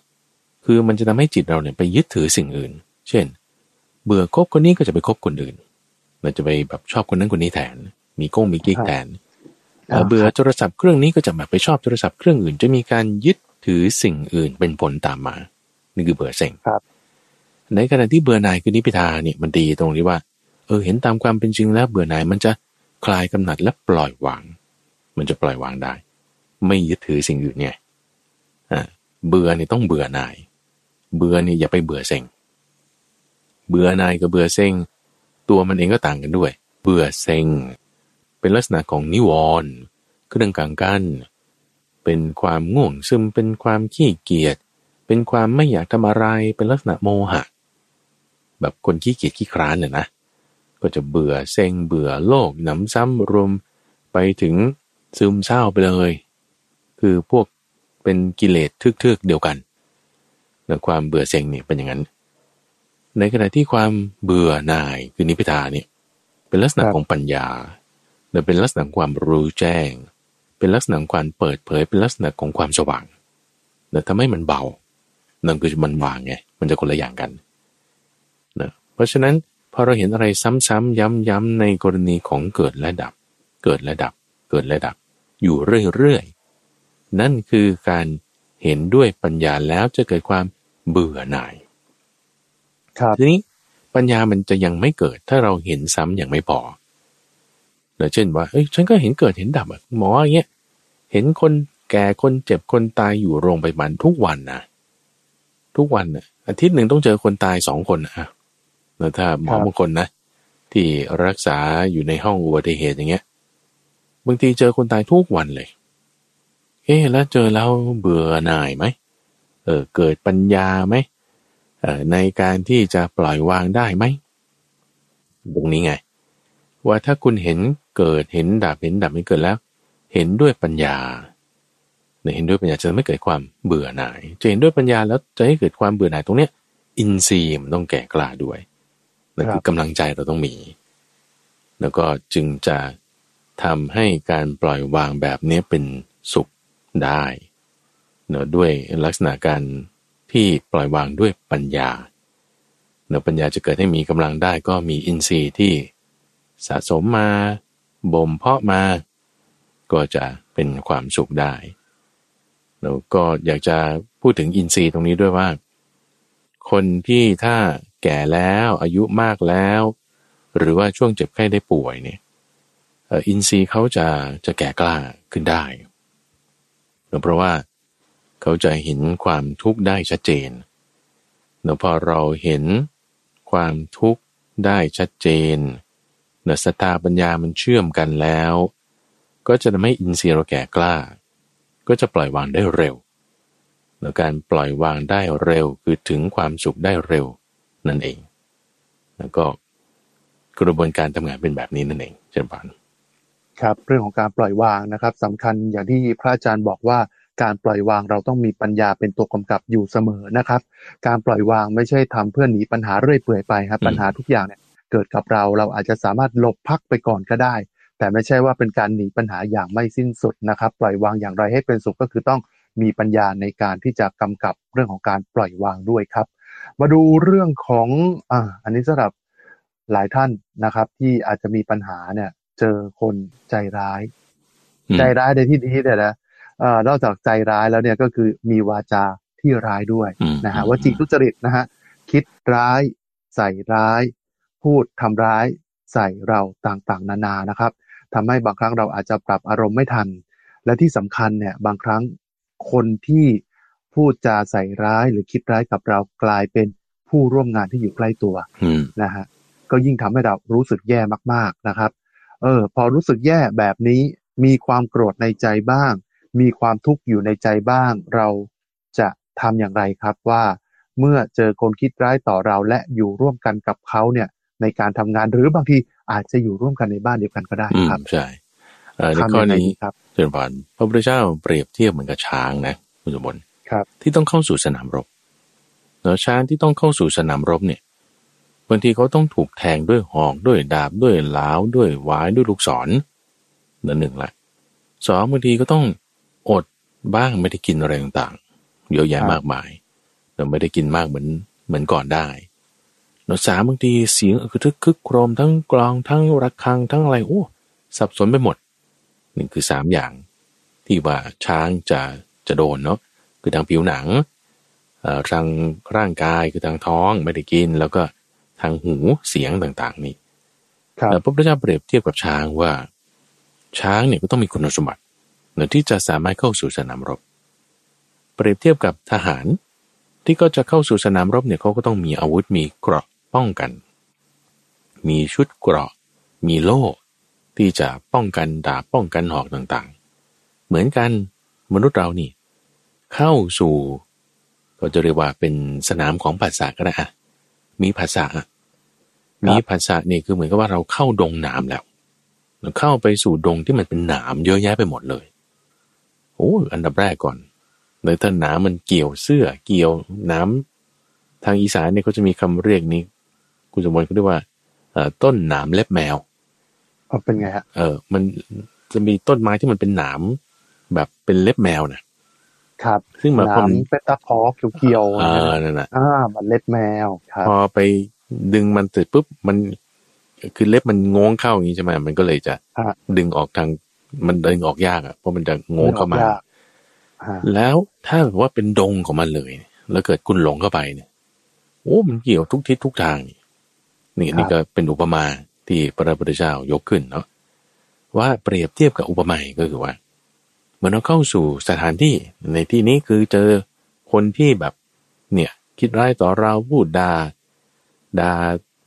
[0.66, 2.72] คือมันจะทำให้จิตเราเนี่ยไปยึดถือสิ่งอื่น
[3.10, 3.26] เช่น
[4.06, 5.56] เบื่อคบคนนี้ก็จะไปคบคนอื่น
[6.22, 7.76] เราจะไปแบบชอบคนนั้นคนนี้แทน
[8.20, 9.06] มีก้งมีกิ๊กครับแทน
[9.90, 15.36] เอ่อเบื่อโทรศัพท์เครื่องนี้ก็จะแบบไปชอบโทรศัพท์เครื่องอื่น จะมีการยึดถือสิ่งอื่นเป็นผลตามมา
[15.96, 16.82] นี่คือเบื่อเซ็งครับ
[17.76, 20.18] ในขณะที่เบื่อหน่ายคือนิพิทาเนี่ยมันดีตรงที่ว่า
[20.68, 22.52] เออเห็นตามความเป็นจริงแล้วเบื่อหน่ายมันจะ
[23.06, 24.44] คลายกำหนัดและปล่อยวาง
[25.18, 25.94] มันจะปล่อยวางได้
[26.68, 27.70] ไม่ยึดถือสิ่งอื่นไง
[28.72, 28.80] อ่
[29.28, 30.36] เบื่อเนี่ยต้องเบื่อหน่าย
[31.18, 32.24] เบื่อเนี่ยอย่าไปเบื่อเซ็ง
[33.70, 34.74] เบื่อหน่ายกับเบื่อเซ็ง
[35.50, 36.52] ตัวมันเองก็ต่างกันด้วย
[36.82, 37.46] เบื่อเซ็ง
[38.40, 39.32] เป็นลักษณะของนิว
[39.64, 39.72] รณ์
[40.30, 41.04] เครื่องกลางกั้น
[42.04, 44.58] เป็นความง่วงซึม เป็นความขี้เกียจ
[45.08, 46.26] เป็นความไม่อยากทำอะไร
[46.56, 47.42] เป็นลักษณะโมหะ
[48.62, 50.06] แบบคนขี้เกียจขี้คร้านเนี่ยนะ
[50.82, 53.52] ก็จะเบื่อเซ็งเบื่อโลกหนำซ้ำรวม
[54.14, 54.56] ไปถึง
[55.18, 56.12] ซึมเศร้าไปเลย
[57.00, 57.46] คือพวก
[58.04, 58.70] เป็นกิเลส
[59.04, 59.56] ทึกๆเดียวกัน
[60.68, 62.02] ในความเบื่อเซ็งเนี่ยเป็นอย่างนั้น
[63.20, 63.92] ในขณะที่ความ
[64.24, 65.88] เบื่อหน่ายคือนิพพานเนี่ย
[66.50, 67.48] เป็นลักษณะของปัญญา
[68.32, 69.90] และเป็นลักษณะความรู้แจ้ง
[70.58, 73.04] เป็นลักษณะความเปิดเผย เป็นลักษณะของความสว่าง
[73.92, 74.62] แต่ทำให้มันเบา
[75.46, 77.45] นั่นคือมันวางไง มันจะคนละอย่างกันนะ
[78.96, 79.36] เพราะฉะนั้น
[79.74, 80.26] พอเราเห็นอะไร
[80.68, 83.14] ซ้ำๆย้ำๆในกรณีของเกิดและดับ
[83.64, 84.14] เกิดและดับ
[84.50, 84.96] เกิดและดับ
[85.44, 85.58] อยู่
[85.96, 88.06] เรื่อยๆ นั่นคือการ
[88.64, 90.46] เห็นด้วยปัญญาแล้วจะเกิดความ
[90.90, 91.54] เบื่อหน่าย
[93.00, 93.40] ครับทีนี้
[93.96, 96.60] ปัญญามันจะยังไม่เกิด ถ้าเราเห็นซ้ำอย่างไม่พอ
[97.98, 100.48] เนะเช่นว่าเอ้ยฉันก็เห็นเกิดเห็นดับอะหมออย่างเงี้ย
[101.12, 101.54] เห็นคน
[101.92, 104.62] แก่คนเจ็บคนตายอยู่โรงพยาบาลทุกวันนะ
[105.78, 108.28] ทุกวันน่ะอาทิตย์หนึ่งต้องเจอคนตายสองคนนะ
[108.98, 110.08] แล้วถ้าหมอบางคนนะ
[110.72, 110.88] ที่
[111.24, 111.58] รักษา
[111.92, 113.24] อยู่ในห้องอุบัติเหตุอย่างเงี้ย
[114.26, 115.68] บางทีเจอคนตายทุกวันเลย
[116.86, 118.86] เอ๊แล้วเจอแล้วเบื่อหน่ายไหม
[119.66, 120.96] เออเกิดปัญญาไหม
[121.82, 124.06] เออในการที่จะปล่อยวางได้ไหม
[125.56, 125.92] ตรงนี้ไง
[126.88, 127.58] ว่าถ้าคุณเห็น
[127.98, 129.58] เกิดเห็นดับเห็นดับไม่เกิดแล้ว
[130.14, 130.98] เห็นด้วยปัญญา
[132.36, 136.52] เห็นด้วยปัญญาจะไม่เกิดความเบื่อหน่าย จะเห็นด้วยปัญญาแล้วจะให้เกิดความเบื่อหน่ายตรงเนี้ย
[137.00, 138.60] อินทรีย์มันต้องแก่กล้าด้วย
[139.36, 140.56] นั่นคือกำลังใจเราต้องมี
[141.80, 142.78] แล้วก็จึงจะ
[143.64, 145.84] ทำให้การปล่อยวางแบบนี้เป็น
[146.34, 146.48] สุข
[147.04, 147.24] ได้
[148.30, 148.72] เนอะด้วย
[149.04, 149.62] ลักษณะการ
[150.32, 151.90] ที่ปล่อยวางด้วยปัญญา
[153.08, 155.74] เนอะปัญญาจะเกิดให้มีกำลังได้ก็มีอินทรีย์ที่
[156.68, 157.30] สะสมมา
[158.14, 158.82] บ่มเพาะมา
[159.94, 161.54] ก็จะเป็นความสุขได้
[162.82, 163.78] แล้วก็อยากจะ
[164.22, 165.48] พูดถึงอินทรีย์ตรงนี้ด้วยว่า
[166.70, 167.58] คนที่ถ้า
[168.06, 169.82] แก่แล้วอายุมากแล้ว
[170.58, 172.20] หรือว่าช่วงเจ็บไข้ได้ป่วยเนี่ย
[173.28, 174.08] อินทรีย์เขาจะ
[174.46, 174.98] จะแก่กล้า
[175.32, 175.64] ขึ้นได้
[177.22, 177.52] เพราะว่า
[178.42, 180.50] เขาจะเห็นความทุกข์ได้ชัดเจน
[181.64, 182.64] เนาะพอเราเห็น
[183.52, 184.22] ความทุกข์
[184.66, 185.58] ได้ชัดเจน
[186.44, 188.54] เนาะสตาปัญญามันเชื่อมกันแล้ว
[189.48, 190.96] ก็จะทำให้อินทรีย์เราแก่กล้า
[191.88, 192.96] ก็จะปล่อยวางได้เร็ว
[194.00, 197.26] เนาะการปล่อยวางได้เร็วคือถึงความสุขได้เร็ว
[197.88, 198.18] นั่นเอง
[199.18, 199.44] แล้วก็
[200.60, 202.66] กระบวนการทำงานเป็นแบบนี้นั่นเองเช่นกัน
[203.62, 207.00] ครับเรื่องของการปล่อยวางนะครับสำคัญอย่างที่พระอาจารย์บอกว่า
[207.42, 210.62] การปล่อยวางเราต้องมีปัญญาเป็นตัวกำกับอยู่เสมอนะครับ
[211.08, 214.60] การปล่อยวางไม่ใช่ทำเพื่อหนีปัญหาเรื่อยเปื่อยไปครับปัญหาทุกอย่างเนี่ย
[214.92, 217.56] เกิดกับเราเราอาจจะสามารถหลบพักไปก่อนก็ได้
[217.98, 222.42] แต่ไม่ใช่ว่าเป็นการหนีปัญหาอย่างไม่สิ้นสุดนะครับ ปล่อยวางอย่างไรให้เป็นสุขก็คือต้อง
[222.82, 226.28] มีปัญญาในการที่จะกำกับเรื่องของการปล่อยวางด้วยครับ
[226.82, 227.88] มาดูเรื่องของ
[228.32, 229.12] อ่าอันนี้สำหรับ
[229.92, 230.30] หลายท่าน
[230.66, 233.16] นะครับ ที่อาจจะมีปัญหาเนี่ย เจอคน
[233.50, 234.02] ใจร้าย
[234.98, 236.14] ใจร้ายในที่นี้เนี่ยนะ
[236.88, 239.04] นอกจากใจร้ายแล้วเนี่ยก็คือมีวาจา
[239.42, 240.10] ที่ร้ายด้วย
[240.46, 241.64] นะฮะว่าจีทุจริตนะฮะ
[242.12, 242.82] คิดร้าย
[243.36, 244.02] ใส่ร้าย
[244.64, 245.46] พูดทำร้าย
[245.94, 247.72] ใส่เราต่างๆ นานานะครับ
[248.14, 250.08] ทำให้บางครั้งเราอาจจะปรับอารมณ์ไม่ทัน
[250.66, 252.02] และที่สำคัญเนี่ย บางครั้ง
[252.72, 253.26] คนที่
[253.96, 256.68] พูดจาใส่ร้ายหรือคิดร้ายกับเรากลายเป็น
[257.10, 258.36] ผู้ร่วมงานที่อยู่ใกล้ตัว
[259.04, 259.26] นะฮะ
[259.72, 261.02] ก็ยิ่งทำให้เรารู้สึกแย่
[261.34, 261.92] มากๆนะครับ
[262.44, 264.02] เออ พอรู้สึกแย่แบบนี้
[264.46, 265.94] มีความโกรธในใจบ้าง
[266.40, 268.28] มีความทุกข์อยู่ในใจบ้าง เรา
[269.00, 269.08] จะ
[269.42, 270.44] ทำอย่างไรครับว่า
[271.00, 274.28] เมื่อเจอคนคิดร้ายต่อเราและอยู่ร่วมกันกับเขาเนี่ย
[274.62, 275.78] ในการทำงานหรือบางที
[276.12, 278.26] อาจจะอยู่ร่วมกันในบ้านเดียวกันก็ได้ครับใช่
[279.16, 283.40] ในข้อนี้ครับเจริญพรพระพุทธเจ้าเปรียบเทียบเหมือนกับช้างนะคุณสมบัติ
[284.02, 285.08] ที่ต้องเข้าสู่สนามรบ
[286.02, 287.82] เนาะช้างที่ต้องเข้าสู่สนามรบเนี่ย
[288.70, 292.88] บางทีเขาต้องถูกแทงด้วยหอกด้วยดาบด้วยหลาวด้วยหวายด้วยลูกศร
[293.86, 294.32] นั่นหนึ่งละ
[295.08, 295.86] สองบางทีก็ต้อง
[296.50, 296.64] อด
[297.16, 299.70] บ้างไม่ได้กินอะไรต่างๆเยอะแยะมากมาย
[300.36, 301.28] เราไม่ได้กินมากเหมือน
[301.68, 302.28] เหมือนก่อนได้
[303.26, 307.42] เนาะสามบางทีเสียงคือทึกคึกโครมทั้งกลองทั้งระฆังทั้งอะไรโอ้
[307.98, 308.56] สับสนไปหมด
[309.38, 310.12] นี่คือสามอย่าง
[310.86, 312.02] ที่ว่าช้างจะ
[312.48, 313.00] จะโดนเนาะ
[313.46, 314.06] คือทางผิวหนัง
[315.30, 315.46] ทาง
[315.98, 318.02] ร่างกายคือทางท้องไม่ได้กิน แล้วก็
[318.62, 318.96] ทางหู
[319.30, 320.16] เสียงต่างๆนี่
[321.12, 322.72] แต่พระพุทธเจ้าเปรียบเทียบกับช้างว่า
[323.80, 325.02] ช้างเนี่ยก็ต้องมีคุณสมบัติ
[325.56, 327.20] เนื่อที่จะสามารถเข้าสู่สนามรบ
[328.36, 329.46] เปรียบเทียบกับทหาร
[330.26, 333.06] ที่ก็จะเข้าสู่สนามรบเนี่ยเขาก็ต้องมีอาวุธมีเกราะ
[333.36, 333.72] ป้องกัน
[335.08, 335.92] มีชุดเกราะ
[336.48, 336.82] มีโล่
[337.58, 341.10] ที่จะป้องกันดาบป้องกันหอกต่างๆ เหมือนกัน
[341.74, 342.30] มนุษย์เรานี่
[343.14, 343.76] เข้าสู่
[344.80, 345.54] ก็จะเรียกว่าเป็น
[345.90, 347.10] สนามของภาษาก็ได้อะ
[347.82, 348.26] มีภาษา
[349.48, 351.84] มีภาษานี่คือเหมือนกับว่าเราเข้าดงหนามแล้ว
[352.62, 355.26] เราเข้าไปสู่ดงที่มันเป็นหนามเยอะแยะไปหมดเลย
[356.36, 357.38] โอ้อันดับแรกก่อน
[358.04, 359.92] เลยถ้าหนามมันเกี่ยวเสื้อเกี่ยว
[360.32, 363.02] น้ำทางอีสานเนี่ยเขาจะมีคำเรียกนี้
[363.74, 364.40] คุณสมบัติเขาเรียกว่า
[365.24, 366.16] ต้นหนามเล็บแมว
[367.24, 368.22] เป็นไงฮะเออ มัน
[368.94, 370.22] จะมีต้นไม้ที่มันเป็นหนาม
[370.96, 372.02] แบบเป็นเล็บแมวนะ
[372.84, 377.10] ครับ ซึ่งมาคนเป็นตะพอกเกี่ยวอ่านั่นแหละอ่ามันเล็บแมว
[377.48, 377.80] พอไป
[378.54, 379.58] ดึงมันเสร็จปุ๊บมัน
[380.56, 382.54] คือเล็บมันงงเข้าอย่างนี้ใช่ไหมมันก็เลยจะ
[383.18, 383.70] ดึงออกทาง
[384.28, 386.20] มันดึงออกยากอะเพราะมันจะงงเข้ามา
[387.54, 387.76] แล้ว
[388.08, 389.52] ถ้าแบบว่าเป็นดงของมันเลย
[389.92, 391.10] แล้วเกิดคุณหลงเข้าไปเนี่ย
[391.84, 393.36] โอ้มันเกี่ยวทุกทิศทุกทางนี่
[394.20, 395.24] นี่นี่ก็เป็นอุปมา
[395.68, 397.26] ที่พระพุทธเจ้ายกขึ้นเนาะ
[398.18, 402.16] ว่าเปรียบเทียบกับอุปมาก็คือว่าเมื่อเราเข้าสู่สถานที่
[402.54, 403.50] ในที่นี้คือเจอ
[404.12, 404.74] คนที่แบบ
[405.34, 407.12] เนี่ยคิดร้ายต่อเราพูดดา่า
[408.20, 408.34] ด่า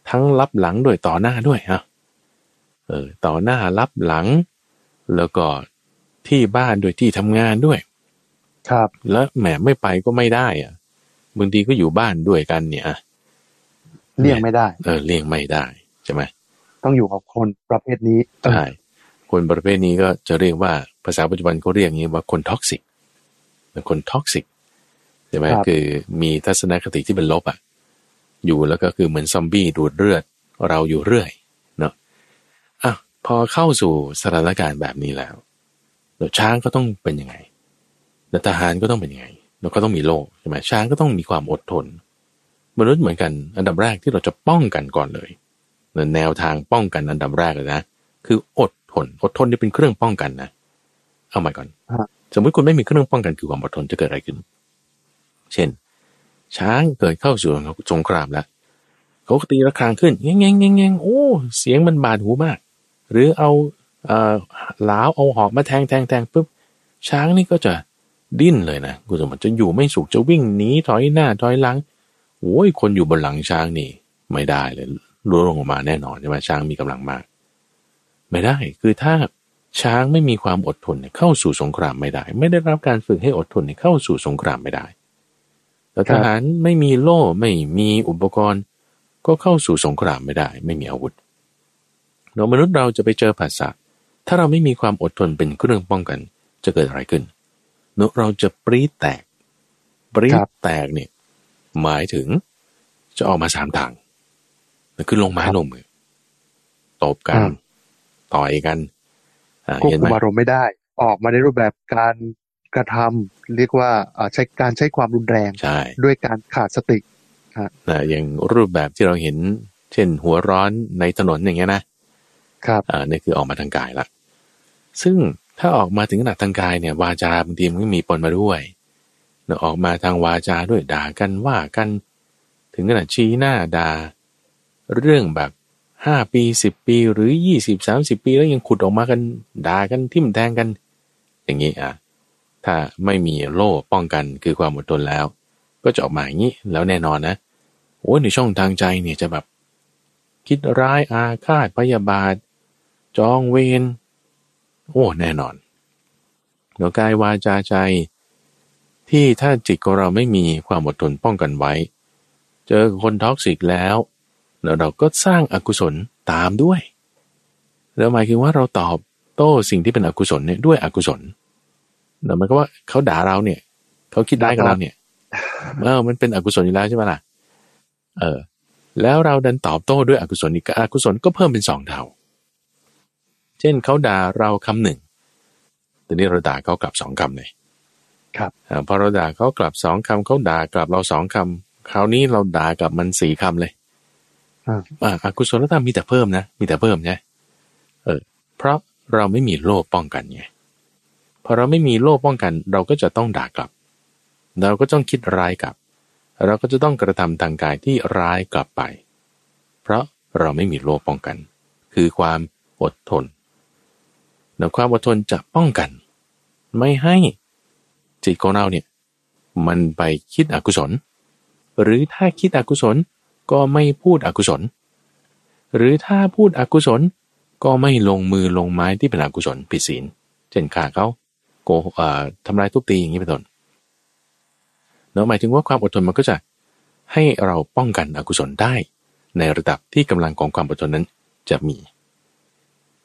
[0.09, 1.83] ทั้งรับหลังด้วยต่อหน้าด้วยฮะ
[2.89, 4.27] เออต่อหน้ารับหลัง
[5.17, 5.47] แล้วก็
[6.29, 7.79] ที่บ้านด้วยที่ทำงานด้วย
[8.71, 10.73] ครับแล้วแหมไม่ไปก็ไม่ได้อะ
[11.39, 12.85] บางทีก็อยู่บ้านด้วยกันเนี่ย
[14.21, 15.65] เลี่ยงไม่ได้ เออเลี่ยงไม่ได้
[16.05, 16.23] ใช่ไหม
[16.85, 18.65] ต้องอยู่กับคนประเภทนี้ใช่
[19.31, 20.73] คนประเภทนี้ก็จะเรียกว่า
[21.05, 22.81] ภาษาปัจจุบันเขาเรียกงี้ว่าคน toxic
[23.73, 24.44] เป็นคน toxic
[25.29, 25.83] ใช่ไหมคือ
[26.23, 27.59] มีทัศนคติที่เป็นลบอะ
[28.47, 30.23] อยู่แล้วก็คือเหมือนซอมบี้ดูดเลือด
[30.69, 31.31] เราอยู่เรื่อย
[31.79, 31.93] เนาะ
[32.83, 32.93] อะ
[33.27, 35.35] พอเข้าสู่สถานการณ์แบบนี้แล้ว
[36.19, 37.35] แล้วช้างก็ต้องเป็นยังไง
[38.31, 39.27] แล้วทหารก็ต้องเป็นยังไง
[39.61, 41.85] แล้วก็ต้องมีโลกใช่ไหมช้างก็ต้องมีความอดทน
[42.79, 45.31] มนุษย์เหมือนกัน อันดับแรกที่เราจะป้องกันก่อนเลย
[46.14, 47.81] แนวทางป้องกันอันดับแรกเลยนะ
[48.27, 48.73] คืออดท
[49.05, 50.49] น อดทนนี่เป็นเครื่องป้องกันนะ
[51.31, 51.69] เอาใหม่ก่อน
[52.35, 54.37] สมมติคุณไม่มีเครื่องป้องกันคือความอดทนจะเกิดอะไรขึ้น
[55.53, 55.69] เช่น
[56.57, 57.51] ช้างเกิดเข้าสู่
[57.93, 58.47] สงครามแล้ว
[59.25, 61.21] เขาตีระฆังขึ้นแง่งแง่งแง่งโอ้
[61.59, 62.59] เสียงมันบาดหูมาก
[63.11, 63.51] หรือเอา
[64.07, 64.35] เอ่อ
[64.85, 66.47] หลาวเอาหอกมาแทงแทงแทงปุ๊บ
[67.09, 67.73] ช้างนี่ก็จะ
[68.41, 71.77] ดิ้นเลยนะคุณสมบัติจะอยู่ไม่สุขจะวิ่งหนีถอยหน้าถอยหลัง
[72.41, 73.89] โอ้ยคนอยู่บนหลังช้างนี่
[74.33, 74.87] ไม่ได้เลย
[75.31, 77.23] ร่วงลงมาแน่นอนใช่ไหมช้างมีกำลังมาก
[78.31, 79.14] ไม่ได้ คือถ้า
[79.81, 84.87] ช้างไม่มีความอดทนเข้าสู่สงครามไม่ได้ ไม่ได้รับการฝึกให้อดทนเข้าสู่สงครามไม่ได้
[85.93, 88.62] แต่ทหารไม่มีโล่ไม่มีอุปกรณ์
[89.27, 91.14] ก็เข้าสู่สงครามไม่ได้ ไม่มีอาวุธ
[92.35, 93.69] เรามนุษย์เราจะไปเจอภาษา
[94.27, 96.19] ถ้าเราไม่มีความอดทนเป็นเครื่องป้องกัน
[96.64, 97.23] จะเกิดอะไรขึ้น
[97.99, 99.23] นเราจะปรีแตก
[100.14, 100.29] ปรี
[100.62, 101.11] แตกเนี่ย
[101.83, 102.27] หมายถึง
[103.19, 103.93] จะออกมาสามทาง
[105.09, 105.85] คือลงไม้ลงมือ
[107.03, 107.41] ตบกัน
[108.35, 108.79] ต่อยกัน
[109.83, 110.64] ควบคุมอารมณ์ไม่ได้
[111.03, 112.14] ออกมาในรูปแบบการ
[112.75, 113.91] กระทำเรียกว่า
[114.35, 116.99] ใช้การใช้ความรุนแรงใช่ด้วยการขาดสติ
[117.88, 119.37] นะอย่างรูปแบบที่เราเห็น
[119.93, 121.83] เช่นหัวร้อนในถนนอย่างเงี้ยนะ
[122.67, 124.07] ครับอ่านี่คือออกมาทางกายละ
[125.03, 125.17] ซึ่ง
[125.59, 128.61] ถ้าออกมาถึงขนาดทางกายเนี่ย วาจาบางทีมันก็มีปนมาด้วย
[129.47, 131.88] เนะออกมาทางวาจาด้วยด่ากันว่ากัน
[132.75, 133.91] ถึงขนาดชี้หน้าด่า
[134.97, 135.51] เรื่องแบบ
[136.07, 139.21] ห้าปีสิบปีหรือยี่สิบสามสิบปีแล้วยังขุดออกมากัน
[139.67, 140.69] ด่ากันทิ่มแทงกัน
[141.45, 141.93] อย่างนี้อะ
[142.65, 145.25] ถ้าไม่มีโล่ป้องกันคือความอดทนแล้ว
[145.85, 147.35] ก็จะออกมาอย่างนี้แล้วแน่นอนนะ
[148.01, 149.45] โอ้ในช่องทางใจเนี่ยจะแบบ
[150.47, 152.35] คิดร้ายอาฆาตพยาบาท
[153.19, 153.83] จองเวร
[154.91, 155.55] โอ้แน่นอน
[156.77, 157.75] เนื้อกายวาจาใจ
[159.11, 161.73] ที่ถ้าจิตของเราไม่มีความอดทนป้องกันไว้
[162.67, 163.97] เจอคนท็อกซิกแล้ว
[164.62, 165.94] แล้วเราก็สร้างอากุศล
[166.33, 166.81] ตามด้วย
[167.97, 168.97] แล้วหมายคือว่าเราตอบ
[169.37, 171.21] โต้สิ่งที่เป็นอกุศลเนี่ยด้วยอกุศล
[172.25, 173.61] เนาะมันก็ว่าเขาด่าเราเนี่ย
[174.12, 174.94] เขาคิดได้กับเราเนี่ย
[175.83, 177.18] เออมันเป็นอกุศลอยู่แล้วใช่ไหมล่ะ
[178.21, 178.38] เออ
[179.03, 182.03] แล้วเราดันตอบโต้ด้วยอกุศลอีกอกุศลก็เพิ่มเป็นสองเท่า
[183.61, 184.99] เช่นเขาด่าเราคำหนึ่ง
[186.05, 187.49] แต่นี้เราด่าเขากลับสองคำเลย
[188.38, 193.73] ครับอพอเราด่าเขากลับสองคำเขาด่ากลับเราสองคำคราวนี้เราด่ากับมันสี่คำเลย
[194.68, 197.16] อาอกุศลธรรมมีแต่เพิ่มนะ มีแต่เพิ่มใช่
[198.04, 198.20] เออ
[198.57, 198.78] เพราะ
[199.14, 200.42] เราไม่มีโลภป้องกันไง
[201.44, 203.70] พอเราไม่มีโล่ป้องกัน เราก็จะต้องด่ากลับ
[204.61, 205.74] เราก็ต้องคิดร้ายกลับ
[206.44, 208.83] เราก็จะต้องกระทำทางกายที่ร้ายกลับไป
[209.83, 210.04] เพราะ
[210.38, 211.37] เราไม่มีโล่ป้องกัน
[211.94, 212.40] คือความ
[212.83, 213.24] อดทน
[214.59, 215.90] แ้วความอดทนจะป้องกัน
[216.78, 217.16] ไม่ให้
[218.24, 218.85] จิตของเราเนี่ย
[219.66, 220.02] มันไป
[220.35, 220.90] คิดอกุศล
[221.83, 222.96] หรือถ้าคิดอกุศล
[223.51, 224.61] ก็ไม่พูดอกุศล
[225.77, 227.01] หรือถ้าพูดอกุศล
[227.65, 230.05] ก็ไม่ลงมือลงไม้ที่เป็นอกุศลผิดศีล
[230.51, 231.07] เช่นฆ่าเขา
[231.65, 233.43] โกเอ่อทำลายทุบตีอย่างนี้เป็นต้น
[235.13, 236.37] เนาะหมายถึงว่าความอดทนมันก็จะ
[237.13, 238.75] ให้เราป้องกันอกุศลได้
[239.39, 241.05] ในระดับที่กำลังของความอดทนนั้น
[241.51, 241.77] จะมี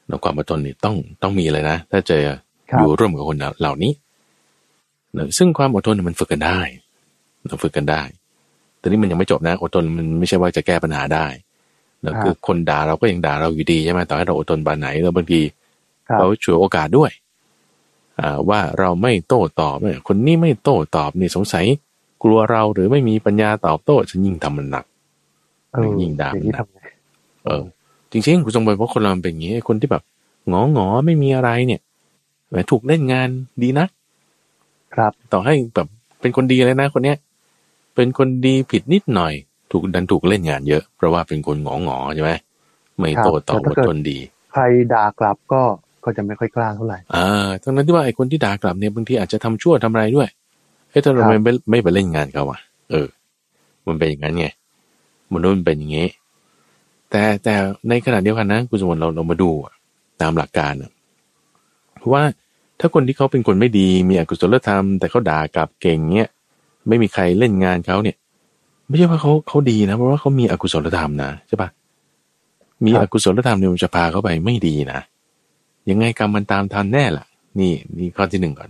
[0.08, 2.24] เนาะความอดทนนี่ต้องต้องมีเลยนะ ถ้าเจอ
[2.72, 3.92] ครับอยู่ร่วมกับคนเหล่านี้
[5.14, 6.60] เนาะซึ่งความอดทนมันฝึกกันได้
[7.48, 8.02] เราฝึกกันได้
[8.84, 11.26] แต่นี่มันยังไม่จบนะอดทนมันไม่ใช่ว่าจะแก้ปัญหาได้
[12.02, 15.41] เนาะครับคือคนด่าเราก็ยังด่าเราอยู่ดีใช่ไหมต่อให้เราอดทนบานไหนแล้วบางที
[16.08, 17.12] ครับเขาฉวยโอกาสด้วย
[18.19, 21.65] อ่าว่าเราไม่โต้ตอบเนี่ยคนนี้ไม่โต้ตอบนี่สงสัย
[22.24, 24.86] กลัวเราหรือไม่มีปัญญาตอบโต้ฉันยิ่งทำมันหนัก
[25.72, 26.80] เออยิ่งด่าอย่างนี้มันหนักทำไง
[27.46, 27.63] เออ
[28.12, 30.04] จริงๆคุณทรงบอกว่าคนเรามันเป็นอย่างนี้คนที่แบบ
[30.52, 31.82] งองอๆไม่มีอะไรเนี่ย
[32.50, 33.30] แหมถูกเล่นงาน
[33.62, 33.89] ดีนัก
[34.96, 35.88] ครับ ต่อให้แบบ
[36.22, 37.17] เป็นคนดีเลยนะคนเนี้ย
[37.96, 39.34] เป็นคนดีผิดนิดหน่อย
[39.72, 42.32] ถูกดันถูกเล่นงานเยอะ เพราะว่าเป็นคนงองอๆใช่ไหม
[42.98, 44.18] ไม่โตตอบครับแต่อถ้าดเกิดทนดี
[44.54, 45.62] ใครด่ากลับก็
[46.04, 50.28] ก็จะไม่ค่อยกล้าเท่าไหร่อ่าทั้งนั้นที่ว่าไอ้คนที่ด่ากลับเนี่ยบางทีอาจจะทำชั่วทำอะไรด้วย
[50.90, 52.60] เฮ้ยทำไมครับไม่ไม่ไปเล่นงานเขาอะ
[52.92, 53.08] เออ
[53.88, 54.46] มันเป็นอย่างนั้นไง
[55.34, 56.08] มนุษย์มันเป็นอย่างนี้
[57.10, 57.56] แต่แต่
[57.90, 59.74] ในขณะเดียวกันนะคุณสมบัติเราเรามาดูอะ
[60.22, 60.92] ตามหลักการอะ
[61.98, 62.24] เพราะว่า
[62.80, 66.30] ถ้าคนที่เขาเป็นคนไม่ดีมีอกุศลธรรม แต่เขาด่ากลับเก่งเนี้ย
[66.88, 68.15] ไม่มีใครเล่นงานเขาเนี่ย
[68.88, 71.69] ไม่ใช่ว่าเขาเขาดีนะ เพราะว่าเขามีอกุศลธรรมนะใช่ปะ
[72.86, 75.00] มีอกุศลธรรมเนี่ยมันจะพาเขาไปไม่ดีนะ
[75.89, 77.26] ยังไงกรรมมันตามทันแน่ล่ะ
[77.60, 78.69] นี่นี่ข้อที่หนึ่งก่อน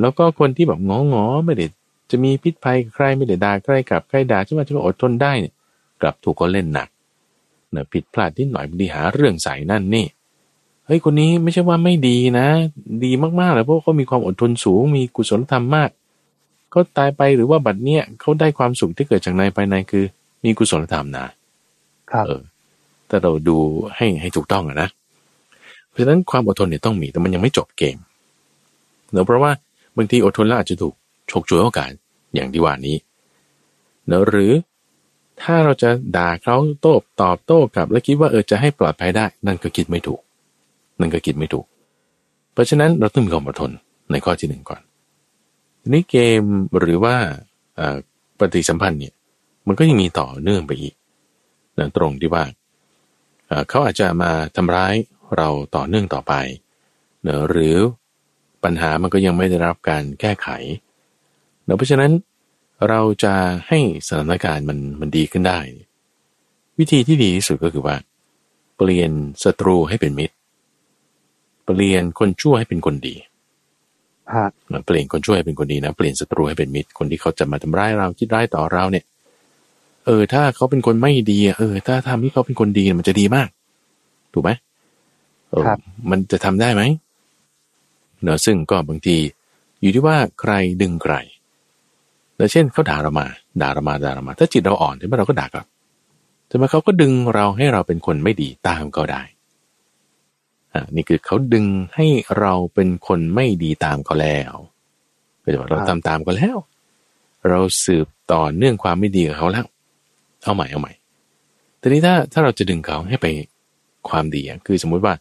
[0.00, 1.66] แล้วก็คนที่แบบงองอไม่ได้
[2.10, 5.54] จะมีพิษภัยใครไม่ได้ด่าใครกลับใครด่าใช่ไหมที่ว่าอดทนได้เนี่ย
[6.00, 6.88] กลับถูกก็เล่นหนัก
[7.72, 10.06] เนอะผิดพลาดนิดหน่อยบางทีหาเรื่องใส่นั่นนี่
[10.86, 12.46] เฮ้ยคนนี้ไม่ใช่ว่าไม่ดีนะ
[13.04, 15.90] ดีมากๆเลยเพราะเขามีความอดทนสูงมีกุศลธรรมมาก
[16.70, 20.04] เขาตายไปหรือว่าบัดเนี้ยเขาได้ความสุขที่เกิดจากในภายในคือ
[20.44, 21.26] มีกุศลธรรมนะ
[22.10, 22.42] ครับเออ
[23.08, 23.56] แต่เราดู
[23.96, 24.88] ให้ให้ถูกต้องอะนะ
[25.90, 27.98] เพราะฉะนั้นความอดทนเนี่ยต้องมีแต่มันยังไม่จบเกม
[29.12, 29.52] เนอะเพราะว่า
[29.96, 30.94] บางทีอดทนแล้วอาจจะถูก
[31.30, 31.90] ฉกฉวยโอกาส
[32.34, 32.96] อย่างที่ว่านี้
[34.06, 34.52] เนอะหรือ
[35.42, 40.20] ถ้าเราจะด่าเขาโต้ตอบโต้กลับ แล้วคิดว่าเออจะให้ปลอดภัยได้ นั่นก็คิดไม่ถูก
[41.00, 41.66] นั่นก็คิดไม่ถูก
[42.52, 43.70] เพราะฉะนั้นเราต้องมีความอดทน
[44.10, 44.80] ในข้อที่หนึ่งก่อน
[45.88, 46.42] ทีนี้เกม
[46.78, 47.16] หรือว่า
[48.38, 49.14] ปฏิสัมพันธ์เนี่ย
[49.66, 50.94] มันก็ยังมีต่อเนื่องไปอีก
[51.78, 52.44] นะตรงที่ว่า
[53.68, 54.94] เขาอาจจะมาทำร้าย
[55.36, 56.34] เราต่อเนื่องต่อไป
[57.22, 57.76] เนอะหรือ
[58.64, 60.48] ปัญหามันก็ยังไม่ได้รับการแก้ไข
[61.64, 62.12] เนอะเพราะฉะนั้น
[62.88, 63.34] เราจะ
[63.68, 65.58] ให้สถานการณ์มันมันดีขึ้นได้
[66.78, 67.96] วิธีที่ดีที่สุดก็คือว่า
[68.76, 69.10] เปลี่ยน
[69.44, 70.34] ศัตรูให้เป็นมิตร
[71.64, 73.14] เปลี่ยนคนชั่วให้เป็นคนดี
[74.86, 79.04] เปลี่ยนคนชั่วให้เป็นคนดีนะ เปลี่ยนศัตรูให้เป็นมิตร คนที่เขาจะมาทำร้ายเราคิดร้ายต่อเราเนี่ย
[80.06, 83.48] เออ ถ้าเขาเป็นคนไม่ดีอะเออ ถ้าทำให้เขาเป็นคนดีมันจะดีมาก
[84.32, 84.50] ถูกไหม
[85.50, 85.78] เออครับ
[86.10, 86.82] มันจะทำได้ไหม
[88.22, 89.16] เนอะซึ่งก็บางที
[89.80, 91.14] อยู่ที่ว่าใครดึงใคร
[92.36, 93.26] แล้วเช่นเขาด่าเรามา
[93.62, 95.66] ด่าเรามาด่าเรามา ถ้าจิตเราอ่อนใช่ไหมเราก็ด่ากลับ
[96.48, 99.22] แต่มาเขาก็ดึงเราให้เราเป็นคนไม่ดีตามก็ได้
[100.72, 102.06] อ่านี่คือเขาดึงให้
[102.38, 104.52] เราเป็นคนไม่ดีตามเขาแล้ว
[105.42, 106.56] ก็จะบอกเราทำตามก็แล้ว
[107.48, 109.66] เราสืบต่อเนื่องความไม่ดีกับเขาแล้ว
[110.44, 110.92] เอาใหม่เอาใหม่
[111.80, 113.26] ทีนี้ถ้าถ้าเราจะดึงเขาให้ไป
[114.08, 115.14] ความดีอะคือสมมุติว่า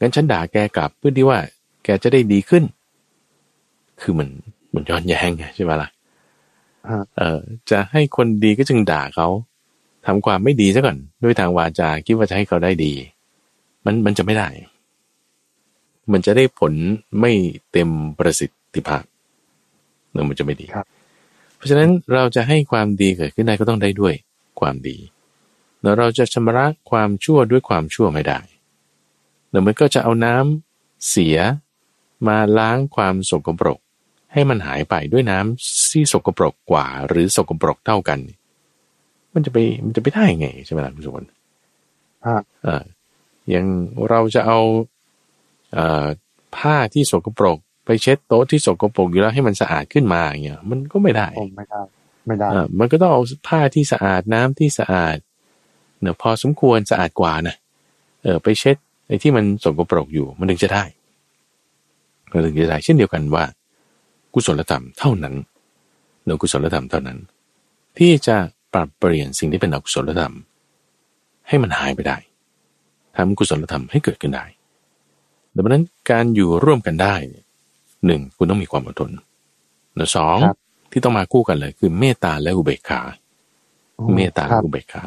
[0.00, 1.38] งั้นฉันด่าแกกลับเพื่อที่ว่า
[1.84, 2.64] แกจะได้ดีขึ้น
[4.00, 4.28] คือมัน
[4.74, 5.88] มันย้อนแย้งไงใช่ไหมล่ะ
[6.88, 9.28] ฮะเออจะให้คนดีก็จึงด่าเขา
[10.06, 12.92] ทำความไม่ดีซะก่อน ด้วยทางวาจาคิดว่าจะให้เขาได้ดี
[13.84, 14.48] มันมันจะไม่ได้
[16.12, 16.72] มันจะได้ผล
[17.20, 17.32] ไม่
[17.72, 17.88] เต็ม
[18.18, 19.04] ประสิทธิภาพ
[20.12, 20.86] เนอะมันจะไม่ดีครับ
[21.56, 24.14] เพราะฉะนั้นเราจะให้ความดีเกิดขึ้นได้ก็ต้องได้ด้วย
[24.60, 24.96] ความดี
[25.80, 28.40] เนอะเราจะชำระความชั่วด้วยความชั่วไม่ได้
[29.50, 31.36] เนอะมันก็จะเอาน้ำเสีย
[32.28, 33.78] มาล้างความสกปรก
[34.32, 38.18] ให้มันหายไปด้วยน้ำที่สกปรกกว่า หรือสกปรกเท่ากัน
[39.34, 41.26] มันจะไปมันจะไปได้ไงใช่ไหมล่ะคุณสุวรรณ
[42.26, 42.82] ฮะเออ
[43.50, 43.66] อย่าง
[44.08, 44.95] เราจะเอาเอ่อ
[46.56, 51.80] ผ้าที่สกปรก ไปเช็ดโต๊ะที่สกปรกอยู่แล้วให้มันสะอาดขึ้นมาอย่างเงี้ยมันก็ไม่ได้ผมไม่ได้
[52.26, 55.16] ไม่ได้เออมันก็ต้องเอาผ้าที่สะอาดน้ำที่สะอาด
[56.00, 57.56] เนอะพอสมควรสะอาดกว่านะ
[58.22, 60.84] เออไปเช็ดไอ้ที่มันสกปรกอยู่มันถึงจะได้
[62.32, 63.44] มันถึงจะได้เช่นเดียวกันว่า
[64.34, 65.34] กุศลธรรมเท่านั้น
[66.24, 67.18] เนอะกุศลธรรมเท่านั้น
[67.98, 68.36] ที่จะ
[68.74, 70.34] ปรับเปลี่ยนสิ่งที่เป็นอกุศลธรรม
[71.48, 72.16] ให้มันหายไปได้
[73.16, 74.44] ทำกุศลธรรมให้เกิดขึ้นได้
[75.56, 77.44] ดังนั้นการอยู่ร่วมกันได้เนี่ย
[78.06, 79.10] หนึ่งคุณต้องมีความอดทน
[79.96, 80.58] และสองครับ
[80.92, 83.00] ที่ต้องมาคู่กันเลย คือเมตตาและอุเบกขา
[84.14, 85.04] เมตตาและอุเบกขา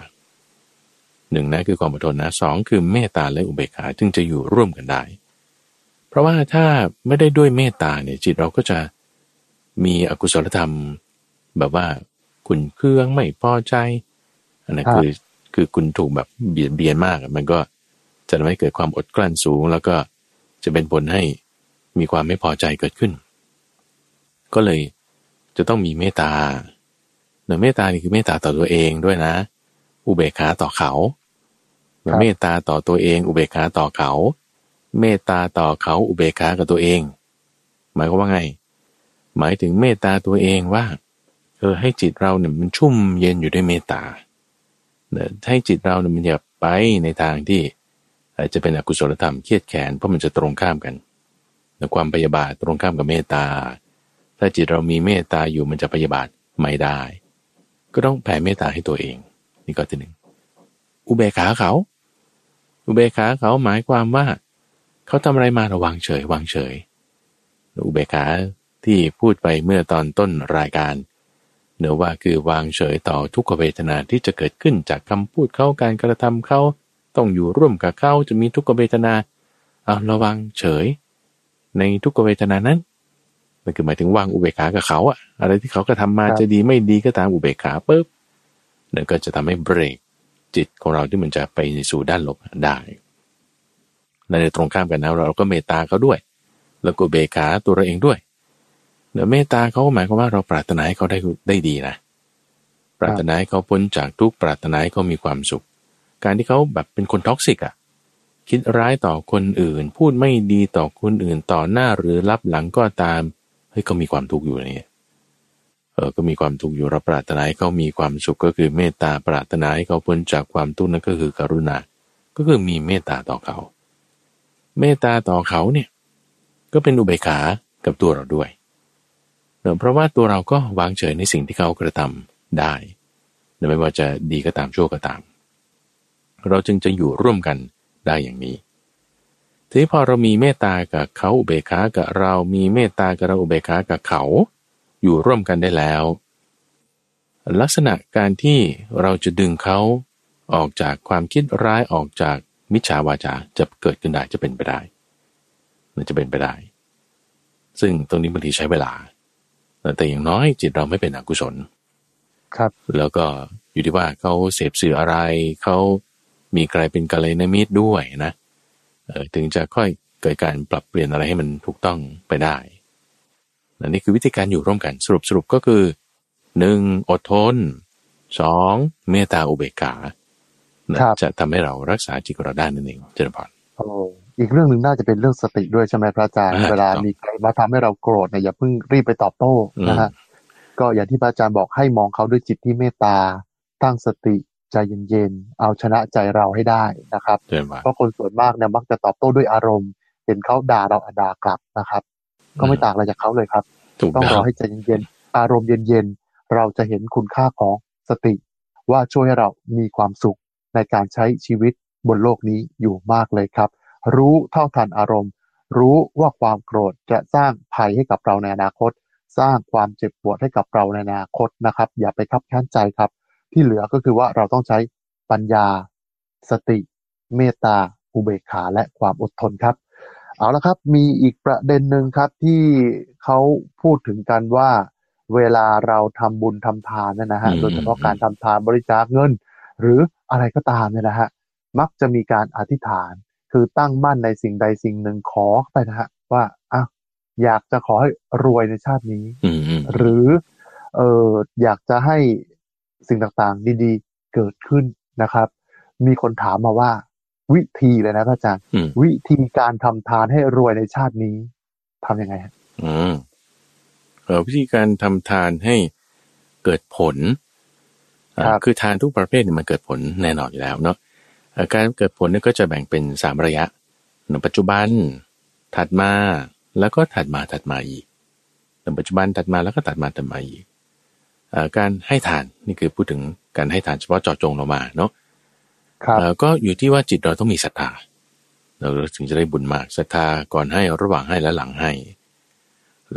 [1.32, 5.02] หนึ่งนะคือความอดทนนะสองคือเมตตาและอุเบกขาจึงจะอยู่ร่วมกันได้
[6.10, 6.66] เพราะว่าถ้า
[7.08, 8.78] ไม่ได้ด้วยเมตตาเนี่ยจิตเราก็จะ
[9.84, 10.72] มีอกุศลธรรม
[11.60, 11.86] แบบว่า
[12.48, 13.76] ขุนเคืองไม่พอใจ
[14.66, 15.10] อันนั้นคือ
[15.56, 17.60] คือคุณถูกแบบเบียดเบียนมากมันก็
[18.30, 19.96] จะทำให้เกิดความอดกลั้นสูง แล้วก็
[20.64, 21.24] จะเป็นผลให้
[22.00, 23.12] มีความไม่พอใจเกิดขึ้น
[24.54, 24.82] ก็เลย
[25.58, 26.32] จะต้องมีเมตตา
[27.46, 29.34] เนื้อเมตตานี่คือเมตตาต่อตัวเองด้วยนะ
[30.08, 30.92] อุเบกขาต่อเขา
[32.20, 34.12] เมตตาต่อตัวเอง อุเบกขาต่อเขา
[35.00, 37.02] เมตตาต่อเขาอุเบกขากับตัวเอง
[37.96, 38.40] หมายความว่าไง
[39.38, 40.86] หมายถึงเมตตาตัวเองว่า
[41.60, 44.02] เออให้จิตเราเนี่ยมันชุ่มเย็นอยู่ด้วยเมตตา
[45.12, 46.66] เนี่ยให้จิตเราเนี่ยมันอย่าไป
[47.04, 47.62] ในทางที่
[48.54, 50.96] จะเป็นอกุศลธรรมเครียดแค้นเพราะมันจะตรงข้ามกัน
[51.78, 53.46] แต่ความพยาบาทตรงข้ามกับเมตตา
[54.40, 56.28] ถ้าจิตเรามีเมตตาอยู่มันจะพยาบาท
[56.62, 57.00] ไม่ได้
[57.94, 59.18] ก็ต้องแผ่เมตตาให้ตัวเอง
[59.66, 60.14] นี่ก็ที่หนึ่ง
[61.08, 61.72] อุเบกขาเขา
[62.86, 64.26] อุเบกขาเขาหมายความว่า
[65.08, 66.74] เขาทำอะไรมาระวังเฉย วางเฉย
[67.86, 68.26] อุเบกขา
[68.86, 70.96] ที่พูดไปเมื่อตอนต้นรายการ
[71.78, 76.62] เนื้อว่าคือวางเฉยต่อทุกขเวทนาที่จะเกิดขึ้นจากคำพูดเขาการกระทำเขา
[77.20, 79.14] ต้องอยู่ร่วมกับเขาจะมีทุกขเวทนา
[79.86, 80.86] เอาระวังเฉย
[81.78, 82.78] ในทุกขเวทนานั้น
[83.64, 88.06] นั่นคือหมายถึงวางอุเบกขากับเขาอะอะไรที่เขากระทำมาจะดีไม่ดีก็ตามอุเบกขาปุ๊บ
[88.94, 89.98] นั่นก็จะทำให้เบรก
[90.56, 91.60] จิตของเราที่มันจะไป
[91.92, 92.78] สู่ด้านลบได้
[94.30, 96.20] ในตรงข้ามกันนะเราก็เมตตาเขาด้วย
[96.84, 98.18] แล้วก็อุเบกขาตัวเราเองด้วย
[99.14, 101.18] เดี๋ยวเมตตาเขาหมายความว่าเราปรารถนาให้เขาได้
[101.48, 101.96] ได้ดีนะ
[103.00, 105.64] ปรารถนาให้เขาพ้นจากทุกข์ปรารถนาให้เขามีความสุข
[106.24, 107.74] การที่เขาแบบเป็นคน toxic อะ
[108.50, 113.22] คิดร้ายต่อคนอื่น พูดไม่ดีต่อคนอื่นต่อหน้าหรือลับหลังก็ตาม
[113.72, 114.86] เฮ้ยเขามีความทุกข์อยู่นี่
[115.96, 121.78] เออก็มีความทุกข์อยู่เราปรารถนาให้เขามีความสุขก็คือเมตตาปรารถนาให้เขาพ้นจากความทุกข์นั่นก็คือกรุณา
[122.36, 123.58] ก็คือมีเมตตาต่อเขา
[124.80, 125.88] เมตตาต่อเขาเนี่ย
[126.74, 127.40] ก็เป็นอุเบกขา
[127.86, 128.50] กับตัวเราด้วย
[129.62, 132.74] เนื่องเพราะว่าตัวเราก็วางเฉยในสิ่งที่เขากระทำได้
[133.70, 135.20] ไม่ว่าจะดีก็ตามชั่วก็ตาม
[136.48, 137.58] เราจึงจะอยู่ร่วมกัน
[138.08, 138.56] ได้อย่างนี้
[139.70, 144.24] ทีนี้พอเรามีเมตตากับเขาอุเบกขากับเรา มีเมตตากับเราอุเบกขากับเขา
[145.04, 146.04] อยู่ร่วมกันได้แล้ว
[147.62, 148.60] ลักษณะการที่
[149.02, 149.80] เราจะดึงเขา
[150.54, 152.38] ออกจากความคิดร้ายออกจาก
[152.74, 154.80] มิจฉาวาจาจะเกิดขึ้นได้จะเป็นไปได้
[155.96, 156.54] มันจะเป็นไปได้
[157.80, 158.92] ซึ่งตรงนี้บางทีใช้เวลา
[159.98, 161.56] แต่อย่างน้อยจิตเราไม่เป็นอกุศล
[162.56, 163.26] ครับ แล้วก็
[163.74, 165.16] อยู่ที่ว่าเขาเสพสื่ออะไร
[165.64, 165.78] เขา
[166.56, 168.32] มีใครเป็นกัลยาณมิตรด้วยนะ
[169.08, 169.90] เออถึงจะค่อย
[170.22, 172.58] เกิดการปรับเปลี่ยนอะไรให้มันถูกต้องไปได้
[173.80, 175.84] นนี่คือวิธีการอยู่ร่วมกันสรุปสรุปก็คือ
[176.60, 176.80] หนึ่ง
[177.10, 177.56] อดทน
[178.40, 178.74] สอง
[179.12, 179.94] เมตตาอุเบกขา
[181.22, 183.86] จะทำให้เรารักษาจิตเราได้นั่นเองเจริญพรโอ้
[184.40, 189.54] อีกเรื่องหนึ่งน่าจะเป็นเรื่องสติด้วยใช่ไหมพระอาจารย์เวลามีใครมาทำให้เราโกรธเนี่ยอย่าเพิ่งรีบไปตอบโต้
[189.90, 190.10] นะฮะ
[190.80, 193.18] ก็อย่างที่พระอาจารย์บอกให้มองเขาด้วยจิตที่เมตตา
[193.84, 194.36] ตั้งสติ
[194.72, 194.78] ใจ
[195.10, 197.38] เย็นๆ เอาชนะใจเราให้ได้นะครับ
[197.82, 199.92] เพราะคนส่วนมากเนี่ยมักจะตอบโต้ด้วยอารมณ์
[200.26, 202.04] เห็นเขาด่าเราด่ากลับนะครับ
[202.60, 203.64] ก็ไม่ต่างอะไรจากเขาเลยครับ
[204.16, 207.76] ต้องรอให้ใจเย็นๆ อารมณ์เย็นๆ เราจะเห็นคุณค่าของ
[208.10, 208.34] สติ
[208.92, 210.38] ว่าช่วยให้เรามีความสุข
[210.76, 211.74] ในการใช้ชีวิต
[212.08, 213.70] บนโลกนี้อยู่มากเลยครับ
[214.16, 215.32] รู้เท่าทันอารมณ์
[215.78, 218.92] รู้ว่าความโกรธจะสร้างภัยให้กับเราในอนาคต
[219.40, 223.10] สร้างความเจ็บปวดให้กับเราในอนาคตนะครับ อย่าไปคับแค้นใจครับ
[223.52, 224.78] ที่เหลือก็คือว่าเราต้องใช้
[225.32, 225.66] ปัญญา
[226.50, 226.80] สติ
[227.36, 227.78] เมตตา
[228.14, 229.76] อุเบกขาและความอดทนครับ
[230.38, 232.62] เอาละครับ มีอีกประเด็นหนึ่งครับที่
[233.24, 233.40] เขา
[233.82, 234.70] พูดถึงกันว่า
[235.36, 239.32] เวลาเราทำบุญทำทานเนี่ยนะฮะโดยเฉพาะการทำทานบริจาคเงิน
[239.82, 240.00] หรือ
[240.32, 241.30] อะไรก็ตามเนี่ยนะฮะ
[241.80, 243.12] มักจะมีการอธิษฐาน
[243.52, 246.44] คือตั้งมั่นในสิ่งใดสิ่งหนึ่งขอไปนะฮะว่า
[246.74, 246.84] อะ
[247.44, 248.10] อยากจะขอให้
[248.44, 249.26] รวยในชาตินี้
[249.96, 250.28] หรือ
[250.96, 251.32] เออ
[251.62, 252.18] อยากจะให้
[253.10, 254.84] สิ่งต่างๆ ดีๆ เกิดขึ้น
[255.22, 255.48] นะครับ
[256.06, 256.92] มีคนถามมาว่า
[257.54, 258.64] วิธีเลยนะพระอาจารย์
[259.02, 261.36] วิธีการทำทานให้รวยในชาตินี้
[262.06, 262.54] ทํำยังไงฮะ
[262.84, 263.14] อืม
[264.24, 265.76] เออวิธีการทำทานให้
[266.64, 267.16] เกิดผล
[268.64, 270.98] คือทานทุกประเภทเนี่ยมันเกิดผลแน่นอนอยู่แล้วเนาะ
[271.74, 273.64] การเกิดผลนี่ก็จะแบ่งเป็นสามระยะ
[274.30, 274.88] ในปัจจุบัน
[275.76, 276.12] ถัดมา
[276.80, 278.04] แล้วก็ถัดมาถัดมาอีก
[278.82, 280.64] ในปัจจุบันถัดมาแล้วก็ถัดมาถัดมาอีก
[281.78, 283.22] การให้ทานนี่คือพูดถึง
[283.58, 285.12] การให้ทานเฉพาะเจาะจงลงมาเนาะ
[286.42, 287.90] ก็อยู่ที่ว่าจิตเราต้องมีศรัทธา
[288.80, 291.92] เราถึงจะได้บุญมากศรัทธาก่อนให้ระหว่างให้และหลังให้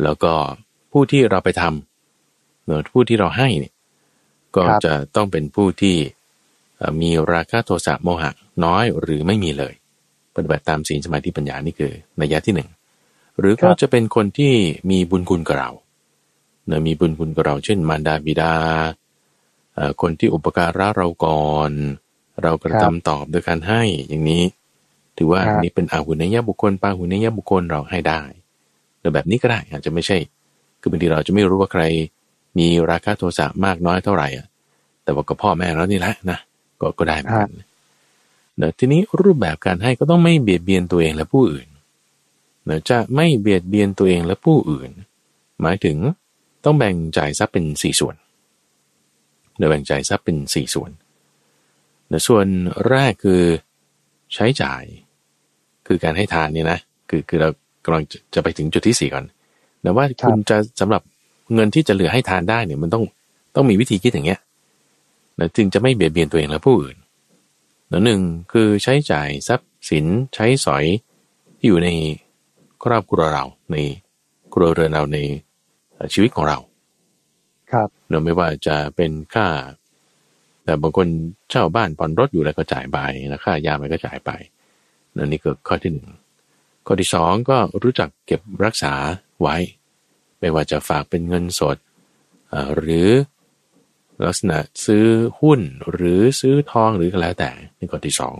[0.02, 0.32] แล้วก็
[0.92, 3.74] ผู้ที่เราไปทำเนือผู้ที่เราให้เนี่ย
[4.56, 5.96] ก็ครับจะต้องเป็นผู้ที่
[6.76, 8.30] เอ่อมีราคะโทสะโมหะ
[8.64, 9.74] น้อยหรือไม่มีเลย
[10.36, 12.68] ปฏิบัติตามศีลสมาธิปัญญานี่คือนัยยะที่หนึ่ง
[13.38, 14.52] หรือก็ครับจะเป็นคนที่
[14.90, 18.54] มีบุญคุณกับเราเนะมีบุญคุณกับเราเช่นมารดาบิดา
[19.74, 21.72] เอ่อคนที่อุปการะเราก่อน
[22.42, 24.42] เรากระทำตอบโดยการให้อย่างนี้
[25.16, 28.22] ถือว่าครับอันนี้เป็นอาหุเนยบุคคลปาหุเนยบุคคลเราให้ได้
[29.00, 30.18] แต่แบบนี้ก็ได้อาจจะไม่ใช่
[30.80, 31.82] คือบางทีเราจะไม่รู้ว่าใคร
[32.58, 34.46] มีราคะโทสะมากน้อยเท่าไหร่อะ
[35.04, 36.38] แต่ว่าก็พ่อแม่เรานี่แหละนะ
[36.80, 37.50] ก็ก็ได้เหมือนกัน
[38.56, 41.66] เนอะทีนี้รูปแบบการให้ก็ต้องไม่เบียดเบียนตัวเองและผู้อื่น
[42.64, 44.90] เนอะจะไม่เบียดเบียนตัวเองและผู้อื่น
[45.62, 45.96] หมายถึง
[46.64, 48.16] ต้องแบ่งจ่ายทรัพย์เป็นสี่ส่วน
[49.56, 50.90] เนอแบ่งจ่ายทรัพย์เป็นสี่ส่วน
[52.08, 52.46] เนอะส่วน
[52.88, 53.42] แรกคือ
[54.34, 54.82] ใช้จ่าย
[55.86, 57.48] คือการให้ทานเนี่ยนะ คือคือเรา
[57.84, 59.24] กำลังจะจะไปถึงจุดที่สี่ก่อน
[59.82, 61.02] แต่ว่าคุณจะสำหรับ
[61.54, 63.04] เงินที่จะเหลือให้ทานได้เนี่ยมันต้อง
[63.56, 64.40] ต้องมีวิธีคิดอย่างเงี้ย
[65.38, 66.96] นะจึงจะไม่เบียดเบียนตัวเองและผู้อื่น
[67.90, 68.20] นะหนึ่ง
[68.52, 70.84] คือใช้จ่ายทรัพย์สินใช้สอย
[71.58, 71.88] ที่อยู่ใน
[72.84, 73.76] ครอบครัวเราใน
[74.52, 75.18] ครัวเรือนเราใน
[76.14, 76.58] ชีวิตของเรา
[77.72, 79.48] ครับเนอะไม่ว่าจะเป็นค่า
[80.64, 81.06] แต่บางคน
[81.50, 82.98] เช่าบ้านผ่อนรถอยู่แล้วก็จ่ายไป
[83.30, 84.30] นะค่ายามันก็จ่ายไป
[85.16, 86.08] นั่นนี่คือข้อที่หนึ่ง
[86.86, 88.92] ข้อที่สองก็รู้จักเก็บรักษา
[89.40, 89.56] ไว้
[90.38, 91.76] ไม่ว่าจะฝากเป็นเงินสด
[92.48, 93.08] เอ่อหรือ
[94.24, 95.04] ลักษณะซื้อ
[95.40, 95.60] หุ้น
[95.92, 98.36] หรือซื้อทองหรือก็แล้วแต่นี่ข้อที่สอง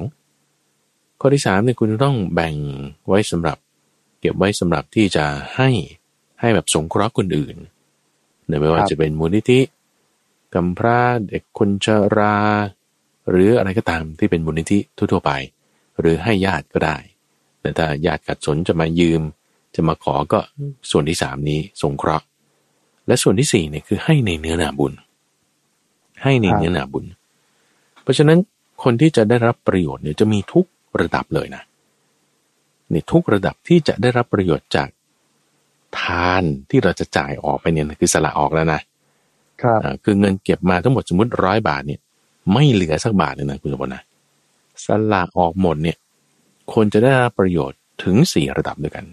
[1.20, 2.54] ข้อที่สามเนี่ยคุณต้องแบ่ง
[3.08, 3.58] ไว้สำหรับ
[4.20, 5.24] เก็บไว้สำหรับที่จะ
[5.56, 5.68] ให้
[6.42, 7.56] ให้แบบสงเคราะห์คนอื่น
[8.46, 9.60] เนยไม่ว่าจะเป็นมูลนิธิ
[10.54, 11.86] กำพร้าเด็กคนช
[12.16, 12.36] รา
[13.30, 15.32] หรืออะไรก็ตามที่เป็นมูลนิธิทั่วๆไป
[16.00, 16.96] หรือให้ญาติก็ได้
[17.60, 19.22] แต่ถ้าญาติขัดสนจะมายืม
[19.74, 20.40] จะมาขอก็
[20.90, 22.26] ส่วนที่สามนี้สงเคราะห์
[23.06, 24.92] และส่วนที่สี่เนี่ยคือให้ในเนื้อนาบุญ
[26.22, 27.04] ให้ในเนื้อนาบุญ
[28.02, 28.38] เพราะฉะนั้น
[28.82, 30.66] คนที่จะได้รับประโยชน์เนี่ยจะมีทุก
[31.00, 31.62] ระดับเลยนะ
[32.90, 34.88] ในทุกระดับที่จะได้รับประโยชน์จาก
[36.00, 38.80] ทานที่เราจะจ่ายออกไปเนี่ยคือสละออกแล้วนะ
[39.62, 42.00] ครับอ่าคือเงินเก็บมาทั้งหมดสมมติร้อยบาทเนี่ย
[42.52, 44.02] ไม่เหลือสักบาทเลยนะคุณสมบัตินะ
[44.84, 45.96] สละออกหมดเนี่ย
[46.74, 49.04] คนจะได้รับประโยชน์ถึงสี่ระดับด้วยกัน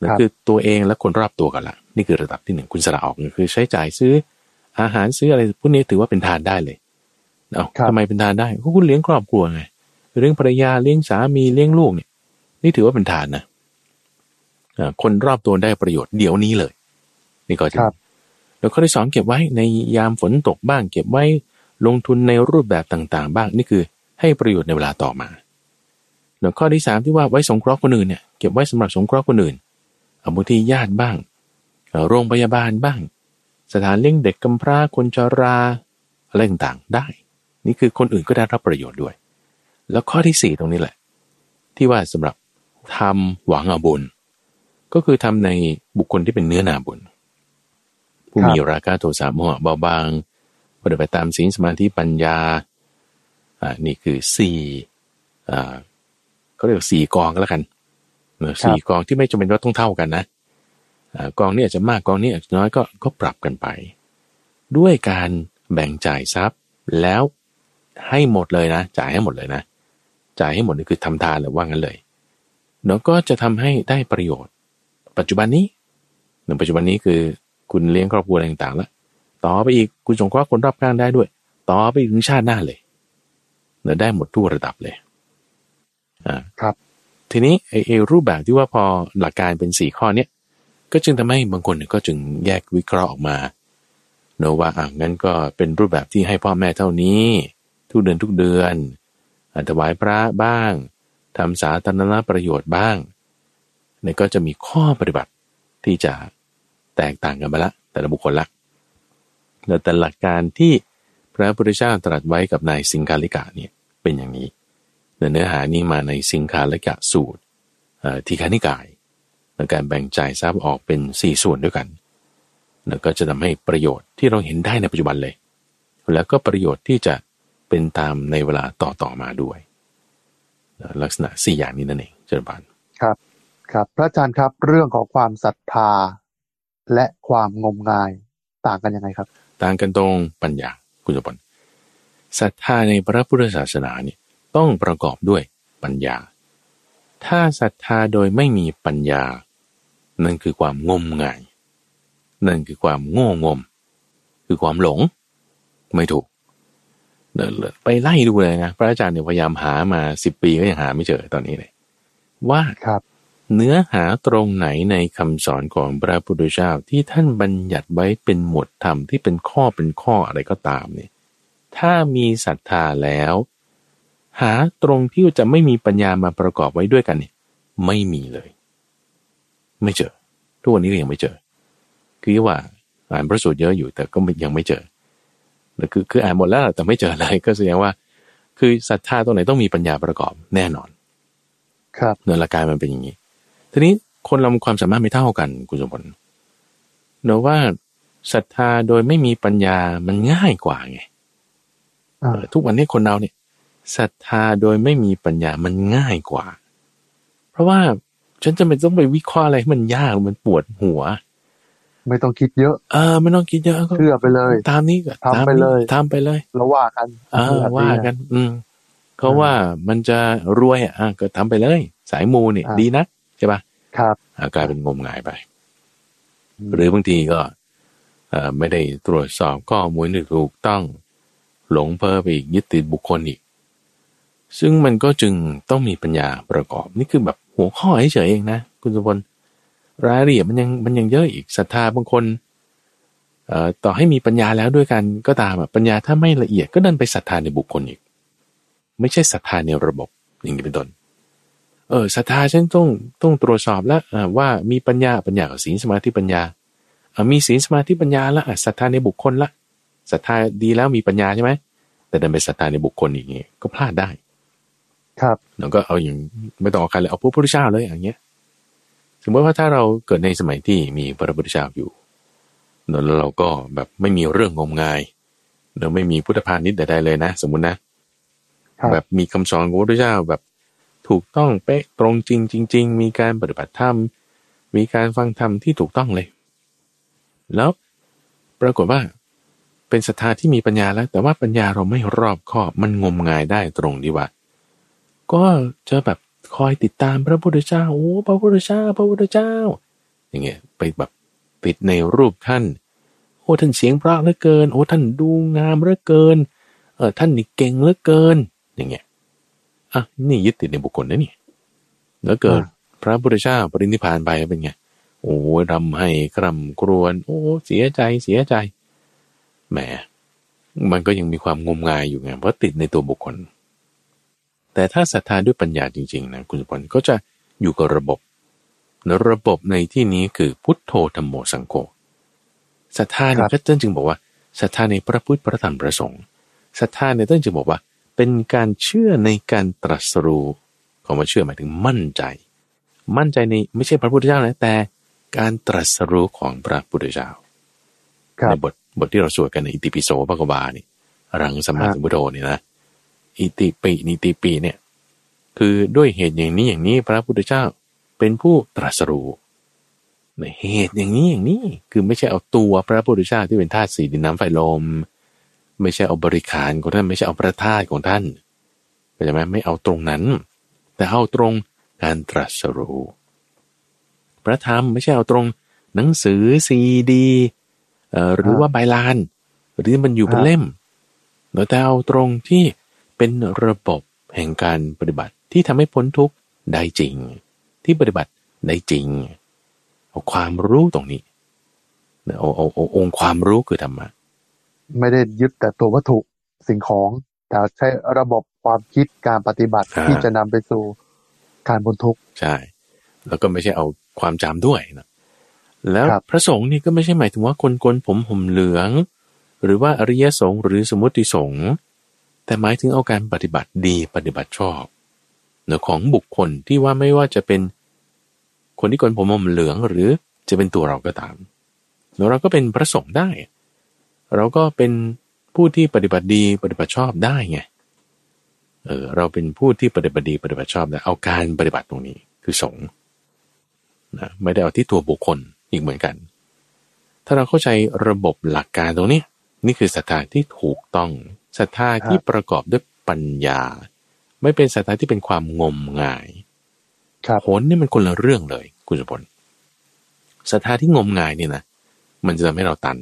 [0.00, 4.12] นั่นครับคือตัวเองและคนรอบตัวกันละนี่คือระดับที่หนึ่งคุณสละออกคือใช้จ่ายซื้อ
[4.80, 6.76] อาหารซื้ออะไรพวกนี้ถือว่าเป็นทานได้เลย
[7.54, 9.62] เอาครับทำไมเป็นทานได้เพราะคุณเลี้ยงครอบครัวไง
[10.20, 12.08] เลี้ยงภรรยาเลี้ยงสามีเลี้ยงลูกเนี่ย
[12.62, 13.51] นี่ถือว่าเป็นทานนะอ่า
[15.02, 16.72] คนรอบตัวได้ประโยชน์เดี๋ยวนี้เลย
[17.48, 17.94] นี่ก็จะครับ
[18.58, 19.60] แล้วข้อที่สองเก็บไว้ใน
[19.96, 21.24] ยามฝนตกบ้าง เก็บไว้
[21.86, 23.82] ลงทุนในรูปแบบต่าง ๆ บ้างนี่คือ
[24.20, 25.28] ให้ประโยชน์ในเวลาต่อมา
[26.40, 29.54] แล้วข้อที่สามที่ว่าไว้สงเคราะห์คนอื่นเนี่ยเก็บไว้สำหรับสงเคราะห์คนอื่น
[30.20, 31.16] เอาบางทีญาติบ้าง
[31.90, 32.98] เอ่อโรงพยาบาลบ้าง
[33.72, 35.56] สถานเลี้ยงเด็กกำพร้าคนชรา
[36.30, 37.06] อะไรต่างๆได้
[37.66, 39.14] นี่คือคนอื่นก็ได้รับประโยชน์ด้วย
[39.90, 40.94] แล้วข้อที่สี่ตรงนี้แหละ
[41.76, 42.34] ที่ว่าสำหรับ
[42.96, 44.02] ทำหวังเอาบุญ
[44.94, 45.50] ก็คือทำใน
[45.98, 46.98] บุคคลที่เป็นเนื้อนาบุญ
[48.30, 50.04] ผู้ครับมีราคะโทสะโมหะเบาบาง
[50.82, 52.38] ปฏิบัติตามศีลสมาธิปัญญา
[53.60, 54.58] อ่านี่คือสี่
[55.50, 55.74] อ่า
[56.56, 57.62] เขาเรียกว่าสี่กองก็แล้วกัน
[58.38, 60.24] เนอะสี่กองที่ไม่จำเป็นว่าต้องเท่ากันนะ
[61.16, 63.66] อ่ากองนี้อาจจะมากกองนี้อาจจะน้อยก็ก็ปรับกันไป
[64.76, 65.30] ด้วยการ
[65.72, 66.58] แบ่งจ่ายทรัพย์
[67.00, 67.22] แล้ว
[68.08, 69.62] ให้หมดเลยนะ จ่ายให้หมดเลยนะ
[70.40, 71.96] จ่ายให้หมดนี่คือทำทานเลยว่างั้นเลย
[72.86, 74.52] แล้วก็จะทำให้ได้ประโยชน์
[75.18, 75.64] ปัจจุบันนี้
[76.46, 77.20] ในปัจจุบันนี้คือ
[77.72, 78.88] คุณเลี้ยงครอบครัวอะไรต่างๆแล้ว
[79.44, 81.28] ต่อไปอีกคุณสงเคราะห์คนรอบข้างได้ด้วย
[81.70, 82.78] ต่อไปอีกถึงชาติหน้าเลย
[83.82, 84.94] เนื้อได้หมดทุกระดับเลย
[86.26, 86.74] อ่าครับ
[87.30, 88.82] ทีนี้ไอ้ไอ้รูปแบบที่ว่าพอ
[89.20, 90.28] หลักการเป็นสี่ข้อเนี้ย
[90.92, 93.36] ก็จึงทำให้บางคนเนี่ยก็จึงแยกวิเคราะห์ออกมา
[94.38, 97.24] เนอะว่าอะงั้นก็เป็นรูปแบบที่ให้พ่อแม่เท่านี้
[97.90, 98.74] ทุกเดือนทุกเดือน
[99.52, 100.72] อะถวายพระบ้าง
[101.36, 102.96] ทำสาธารณประโยชน์บ้าง
[104.02, 105.30] เนี่ยก็จะมีข้อปฏิบัติ
[105.84, 106.12] ที่จะ
[106.96, 108.46] แตกต่างกันไปละ แต่ละบุคคลละ
[109.82, 110.72] แต่หลักการที่
[111.34, 113.70] พระพุทธเจ้าตรัสไว้กับนายสิงคาลิกะเนี่ย
[114.02, 114.48] เป็นอย่างนี้
[115.32, 117.40] เนื้อหานี้มาในสิงคาลิกะสูตร
[118.00, 118.86] เอ่อทีฆานิกาย
[119.54, 121.86] ในการแบ่งจ่ายทรัพย์ออกเป็นสี่ส่วนด้วยกัน
[122.88, 125.34] แล้วก็จะทำให้ประโยชน์ที่เราเห็นได้ในปัจจุบันเลย
[126.14, 127.14] แล้วก็ประโยชน์ที่จะ
[127.68, 129.58] เป็นตามในเวลาต่อๆมาด้วย
[131.02, 132.60] ลักษณะสี่อย่างนี้นั่นเองเจริญบาน
[133.00, 133.16] ครับ
[133.74, 135.90] ครับ พระอาจารย์ครับ เรื่องของความศรัทธา
[136.94, 138.10] และความงมงาย
[138.66, 139.28] ต่างกันยังไงครับ
[139.62, 140.70] ต่างกันตรงปัญญา
[141.04, 141.40] คุณสมบัติ
[142.40, 144.18] ศรัทธาในพระพุทธศาสนาเนี่ย
[144.56, 145.42] ต้องประกอบด้วย
[145.82, 146.16] ปัญญา
[147.26, 149.24] ถ้าศรัทธาโดยไม่มีปัญญา
[150.24, 151.40] นั่นคือความงมงาย
[152.46, 153.58] นั่นคือความโง่งม
[154.46, 154.98] คือความหลง
[155.96, 156.24] ไม่ถูก
[157.84, 161.70] ไปไล่ดูเลยนะ พระอาจารย์เนี่ยพยายามหามาสิบปีก็ยังหาไม่เจอตอนนี้เลย
[162.50, 163.02] ว่าครับ
[163.54, 171.10] เนื้อหาตรงไหนในคำสอนของพระพุทธเจ้าที่ท่านบัญญัติไว้เป็นหมวดธรรมที่เป็นข้อเป็นข้ออะไรก็ตามเนี่ย
[171.76, 173.34] ถ้ามีศรัทธาแล้ว
[174.40, 177.32] หาตรงที่จะไม่มีปัญญามาประกอบไว้ด้วยกันเนี่ย
[177.86, 178.48] ไม่มีเลย
[179.82, 180.12] ไม่เจอ
[180.62, 181.34] ทุกวันนี้ก็ยังไม่เจอ
[182.22, 182.56] คือว่า
[183.10, 184.82] อ่านพระสูตรเยอะอยู่แต่ก็ยังไม่เจอ
[185.92, 187.90] คือคืออ่านหมดแล้วแต่ไม่เจออะไรก็แสดงว่า
[188.58, 190.88] คือศรัทธาตรงไหนต้องมีปัญญาประกอบแน่นอน
[191.98, 193.14] ครับเนื้อละกายมันเป็นอย่างนี้
[193.72, 193.92] ทีนี้
[194.28, 196.04] คนเราความสามารถไม่เท่ากันคุณสมบัติ
[197.24, 197.58] เนอะว่า
[198.32, 201.00] ศรัทธาโดยไม่มีปัญญามันง่ายกว่าไง
[202.52, 203.34] ทุกวันนี้คนเราเนี่ย
[203.96, 206.46] ศรัทธาโดยไม่มีปัญญามันง่ายกว่า
[207.52, 207.78] เพราะว่า
[208.42, 211.02] ฉันจะไม่ต้องไปวิเคราะห์อะไรมันยากมันปวดหัว
[212.08, 218.50] ไม่ต้องคิดเยอะ เออไม่ต้องคิดเยอะก็เชื่อไปเลย ตามนี้ก็ทำไปเลยทำไปเลยแล้วว่ากันเออว่ากัน อืม
[219.18, 219.52] เขาว่า
[219.88, 220.18] มันจะ
[220.58, 223.60] รวยอะก็ทำไปเลย สายมูเนี่ยดีนะใช่ปะ
[223.98, 224.16] ครับ
[224.54, 225.30] กลายเป็นงมงายไป
[226.74, 227.40] หรือบางทีก็
[228.30, 230.82] เออไม่ได้ตรวจสอบข้อมูลที่ถูกต้อง
[231.72, 233.40] หลงเพ้อไปอีกยึดติดบุคคลอีก
[234.58, 235.34] ซึ่งมันก็จึง
[235.70, 239.16] ต้องมีปัญญาประกอบ นี่คือแบบหัวข้อเฉยเองนะ คุณสุพล
[240.06, 242.24] รายละเอียดมันยังมันยังเยอะอีกศรัทธาบางคน
[243.48, 248.00] เอ่อต่อให้มีปัญญาแล้วด้วยกันก็ตามปัญญาถ้าไม่ละเอียดก็ดันไปศรัทธาในบุคคลอีก
[249.00, 250.08] ไม่ใช่ศรัทธาในระบบ
[250.42, 250.88] อย่างนี้เป็นต้น
[251.90, 252.86] เออศรัทธาฉันต้อง
[253.22, 254.02] ต้องตรวจสอบแล้ว
[254.38, 256.42] ว่ามีปัญญาปัญญากับศีลสมาธิปัญญา
[257.32, 259.48] มีศีลสมาธิปัญญาแล้วศรัทธาในบุคคลละ
[260.10, 261.50] ศรัทธาดีแล้วมีปัญญาใช่ไหม
[262.08, 264.08] แต่ดันไปศรัทธาในบุคคลอย่างนี้ก็พลาดได้
[265.20, 266.16] ครับแล้วก็เอาอย่าง
[266.62, 268.18] ไม่ต้องเอาใครเลยเอาพระพุทธเจ้าเลยอย่างเงี้ย
[269.24, 271.90] สมมติว่าถ้าเราเกิดในสมัยที่มีพระพุทธเจ้าอยู่
[272.88, 275.00] แล้วเราก็แบบไม่มีเรื่องงมงาย
[275.78, 277.74] เราไม่มีพุทธพาณิชย์ใดๆเลยนะ สมมุตินะ
[278.92, 280.40] แบบมีคำสอนของพระพุทธเจ้าแบบ
[281.08, 283.96] ถูกต้องเป๊ะตรงจริงจริง ๆ มีการปฏิบัติธรรม
[284.76, 286.26] มีการฟังธรรมที่ถูกต้องเลย
[287.56, 287.70] แล้ว
[288.60, 289.00] ปรากฏว่า
[289.88, 294.26] เป็นศรัทธาที่มีปัญญาแล้ว แต่ว่าปัญญาเราไม่รอบคอบมันงมงายได้ตรงดีว่า
[295.32, 295.44] ก็
[295.88, 296.18] จะแบบ
[296.56, 299.52] คอยติดตามพระพุทธเจ้าโอ้พระพุทธเจ้าพระพุทธเจ้า
[300.30, 301.10] อย่างเงี้ยไปแบบ
[301.64, 302.64] ติดในรูปท่าน
[303.40, 306.36] โอ้ท่านเสียงพระเหลือเกิน โอ้ท่านดูงามเหลือเกิน
[306.96, 308.36] เออท่านนี่เก่งเหลือเกิน
[308.76, 309.04] อย่างเงี้ย
[309.92, 311.32] อะนี่ยึดติดในบุคคลนะนี่
[312.24, 312.62] แล้วเกิด
[313.02, 314.70] พระพุทธเจ้าปรินิพานไปเป็นไง
[315.22, 315.36] โอ้
[315.70, 318.54] รำให้คร่ำครวญโอ้เสียใจเสียใจ
[319.70, 319.78] แหม
[320.90, 323.34] มันก็ยังมีความงมงายอยู่ไงเพราะติดในตัวบุคคล
[324.74, 327.14] แต่ถ้าศรัทธาด้วยปัญญาจริงๆนะคุณสุพลก็จะ
[327.60, 328.18] อยู่กับระบบ
[329.28, 331.74] ระบบในที่นี้คือพุทโธธรรมโมสังโฆ
[332.98, 334.16] ศรัทธาเนี่ยก็ต้นจึงบอกว่า
[334.60, 336.20] ศรัทธาในพระพุทธพระธรรมพระสงฆ์
[336.80, 337.78] ศรัทธาในต้นจึงบอกว่า
[338.16, 340.46] เป็นการเชื่อในการตรัสรู้
[341.04, 342.22] คำว่าเชื่อหมายถึงมั่นใจ
[343.16, 344.74] มั่นใจในไม่ใช่พระพุทธเจ้านะแต่
[345.38, 347.28] การตรัสรู้ของพระพุทธเจ้า
[348.48, 350.84] ในบทบทที่เราสวดกันในอิติปิโสพระกบานี่
[351.40, 352.58] รังสมาธิบุโธนี่นะ
[353.38, 354.76] อิติปินิติปีเนี่ย
[355.58, 357.62] คือด้วยเหตุอย่างนี้อย่างนี้พระพุทธเจ้า
[358.18, 359.28] เป็นผู้ตรัสรู้
[360.38, 364.82] ในเหตุอย่างนี้อย่างนี้คือไม่ใช่เอาตัวพระพุทธเจ้าที่เป็นธาตุสี่ดินน้ำไฟลม
[365.82, 368.24] ไม่ใช่เอาบริขารของท่านไม่ใช่เอาพระธาตุของท่าน
[369.12, 370.22] เข้าใจไหมไม่เอาตรงนั้น
[370.96, 371.52] แต่เอาตรง
[372.02, 372.98] การตรัสรู้
[374.44, 375.46] พระธรรมไม่ใช่เอาตรง
[375.94, 376.78] หนังสือซี
[377.12, 377.26] ดี
[378.36, 379.16] หรือว่าใบลาน
[379.80, 380.62] หรือมันอยู่เป็นเล่ม
[381.68, 382.62] แต่เอาตรงที่
[383.16, 383.30] เป็น
[383.64, 384.00] ระบบ
[384.34, 386.34] แห่งการปฏิบัติที่ทำให้พ้นทุกข์
[386.72, 387.14] ได้จริง
[387.84, 388.30] ที่ปฏิบัติ
[388.66, 389.06] ได้จริง
[390.10, 391.22] เอาความรู้ตรงนี้
[392.38, 394.08] เอาเอาเอาองค์ความรู้คือธรรมะ
[394.98, 396.18] ไม่ได้ยึดแต่ตัววัตถุ
[396.68, 397.10] สิ่งของ
[397.48, 397.88] แต่ใช้
[398.18, 400.82] ระบบความคิดการปฏิบัติที่จะนำไปสู่
[401.68, 402.54] การพ้นทุกข์ใช่
[403.28, 403.84] แล้วก็ไม่ใช่เอา
[404.20, 405.06] ความจำด้วยนะ
[405.92, 408.90] แล้วพระสงฆ์นี่ก็ไม่ใช่หมายถึงว่าคนโกนผมห่มเหลือง
[409.64, 411.66] หรือว่าอริยสงฆ์หรือสมุติสงฆ์
[412.46, 414.82] แต่หมายถึงเอาการปฏิบัติดีปฏิบัติชอบ
[415.66, 417.60] เนื้อของบุคคลที่ว่าไม่ว่าจะเป็น
[418.80, 420.08] คนที่กนผมมเหลืองหรือ
[420.48, 421.34] จะเป็นตัวเราก็ตาม
[422.30, 423.28] เราก็เป็นพระสงฆ์ได้
[424.36, 424.92] เราก็เป็น
[425.54, 427.60] ผู้ที่ปฏิบัติดีปฏิบัติชอบได้ไง
[428.86, 432.84] เออเราเป็นผู้ที่ปฏิบัติดีปฏิบัติชอบแต่เอาการปฏิบัติตรงนี้คือสงฆ์
[434.18, 435.38] นะไม่ได้เอาที่ตัวบุคคล
[435.70, 436.14] อีกเหมือนกัน
[437.26, 437.68] ถ้าเราเข้าใจ
[438.08, 439.20] ระบบหลักการตรงนี้
[439.66, 441.10] นี่คือสถานที่ถูกต้อง
[441.58, 443.62] ศรัทธาที่ประกอบด้วยปัญญา
[444.42, 446.28] ไม่เป็นศรัทธาที่เป็นความงมงาย
[447.44, 449.20] ผลนี่มันคนละเรื่องเลย คุณสุพล
[450.50, 451.62] ศรัทธาที่งมงายเนี่ยนะ
[452.26, 452.98] มันจะทำให้เราตัน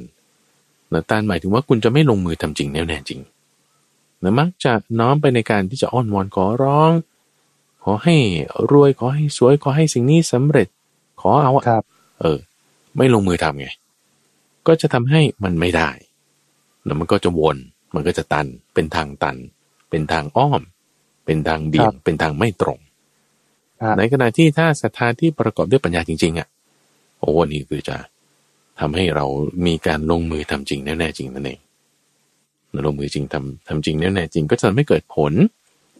[0.93, 3.21] นะตานหมายถึงว่าคุณจะไม่ลงมือทำจริงแน่แน่จริง
[4.23, 6.91] นะมักจะน้อมไปในการที่จะอ้อนวอนขอร้อง
[7.83, 8.15] ขอให้
[8.71, 10.67] รวยขอให้สวยขอให้สิ่งนี้สำเร็จ
[11.21, 11.83] ขอเอาครับ
[12.21, 12.37] เออ
[12.97, 13.67] ไม่ลงมือทำไง
[14.67, 15.89] ก็จะทำให้มันไม่ได้
[16.85, 17.57] แล้วมันก็จะวน
[17.95, 19.37] มันก็จะตัน เป็นทางตัน
[19.89, 20.61] เป็นทางอ้อม
[21.25, 22.79] เป็นทางเบี่ยง เป็นทางไม่ตรง
[23.81, 26.47] ครับในขณะที่ถ้าศรัทธาที่ประกอบด้วยปัญญาจริงๆอะ
[27.19, 27.95] โอ้นี่คือจะ
[28.81, 29.25] ทำให้เรา
[29.67, 31.59] มีการลงมือทำจริงแน่ๆจริงนั่นเอง
[32.85, 35.33] ลงมือจริงทำทำจริงแน่ๆจริง ก็จะทำให้เกิดผล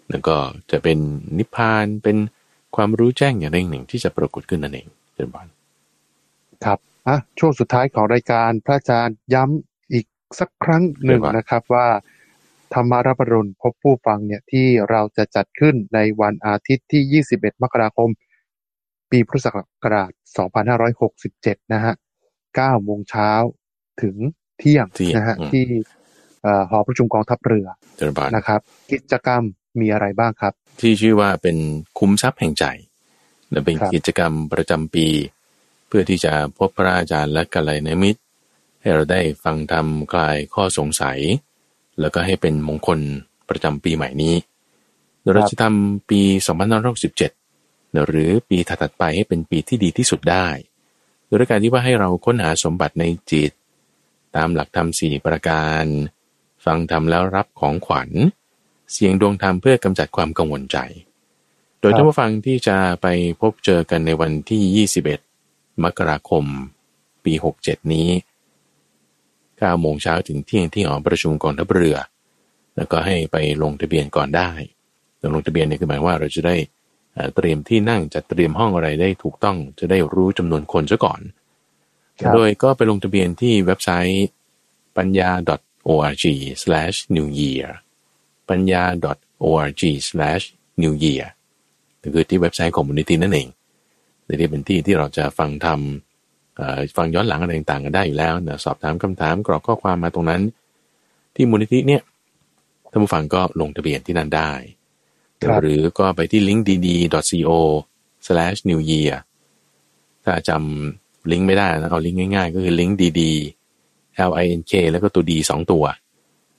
[0.09, 0.35] แล้วก็
[0.71, 0.97] จะเป็น
[1.37, 2.17] นิพพานเป็น
[2.75, 5.47] ความรู้แจ้งอย่างหนึ่งที่จะปรากฏขึ้นนั่นเองเจริญบาน
[6.65, 10.05] ครับอะช่วงสุดท้ายของรายการพระอาจารย์ย้ำอีก
[10.39, 11.87] สักครั้งหนึ่งเรียกว่านะครับว่า
[12.73, 18.09] ธรรมารับปรุณพบผู้ฟังเนี่ยที่เราจะจัดขึ้นในวันอาทิตย์ที่ 21 มกราคม
[19.11, 19.49] ปีพุทธศั
[19.83, 20.11] กราช
[20.91, 21.93] 2567 นะฮะ
[22.59, 23.31] 9โมงเช้า
[24.01, 24.15] ถึง
[24.59, 25.65] เที่ยงเที่ยงนะฮะอืมที่
[26.43, 28.59] เอ่อหอประชุมกองทัพเรือเจริญบานนะครับ
[28.91, 29.41] กิจกรรม
[29.79, 31.57] มีอะไรบ้างครับ ที่ชื่อว่าเป็น
[31.99, 32.65] คุ้มทรัพย์แห่งใจ
[33.51, 35.07] และเป็นครับกิจกรรมประจำปี
[35.87, 38.21] เพื่อที่จะพบพระอาจารย์และกัลยาณมิตร
[38.81, 41.19] ให้เราได้ฟังธรรมคลายข้อสงสัย
[41.99, 42.99] แล้วก็ให้เป็นมงคล
[43.49, 44.35] ประจำปีใหม่นี้
[45.21, 46.21] โดยเราจะทำปี
[47.29, 50.47] 2567 หรือปีถัดๆไปให้เป็นปีที่ดีที่สุดได้
[51.37, 53.51] โดยการที่ว่าให้เราค้นหาสมบัติในจิต
[54.35, 55.83] ตามหลักธรรมสี่ประการ
[56.65, 58.09] ฟังธรรมแล้วรับของขวัญ
[58.91, 60.77] เสียงดวงธรรมเพื่อกำจัดความกังวลใจ
[61.79, 63.07] โดยท่านผู้ฟังที่จะไป
[63.41, 64.87] พบเจอกันในวันที่
[65.37, 66.43] 21 มกราคม
[67.25, 68.09] ปี 67 นี้
[68.91, 71.97] 9โมงเช้าถึงเที่ยงที่หอประชุมกองทัพเรือ
[72.75, 74.51] แล้วก็ให้ไปลงทะเบียนก่อนได้
[75.33, 76.55] ลงทะเบียนเนี่ยคือหมายว่าเราจะได้
[77.13, 81.21] เอ่อเตรียมที่นั่งจัดเตรียมห้องอะไรได้ถูกต้องจะได้รู้จำนวนคนซะก่อน
[82.19, 84.27] ครับโดยก็ไปลงทะเบียนที่เว็บไซต์
[84.97, 85.29] ปัญญา
[85.89, 87.67] .org/new year
[88.49, 88.83] ปัญญา
[89.43, 91.25] .org/new year
[92.03, 93.47] ก็คือที่เว็บไซต์ของมูลนิธินั่นเอง
[94.25, 100.41] แต่ที่เป็นที่ที่เราจะฟังทำเอ่อฟังย้อนหลังอะไรต่างๆกันได้อยู่แล้วนะสอบถามคำถามกรอกข้อความมาตรงนั้น
[101.35, 102.01] ที่มูลนิธิเนี่ย
[102.91, 104.80] ท่านผู้ฟังก็ลงทะเบียนที่นั่นได้ครับ
[105.61, 109.15] หรือก็ไปที่ linkdd.co/new year
[110.25, 113.21] ถ้าจำลิงก์ไม่ได้นะเอาลิงก์ง่ายๆ ก็คือลิงก์ dd
[114.29, 115.83] l i n k แล้วก็ตัว d สองตัว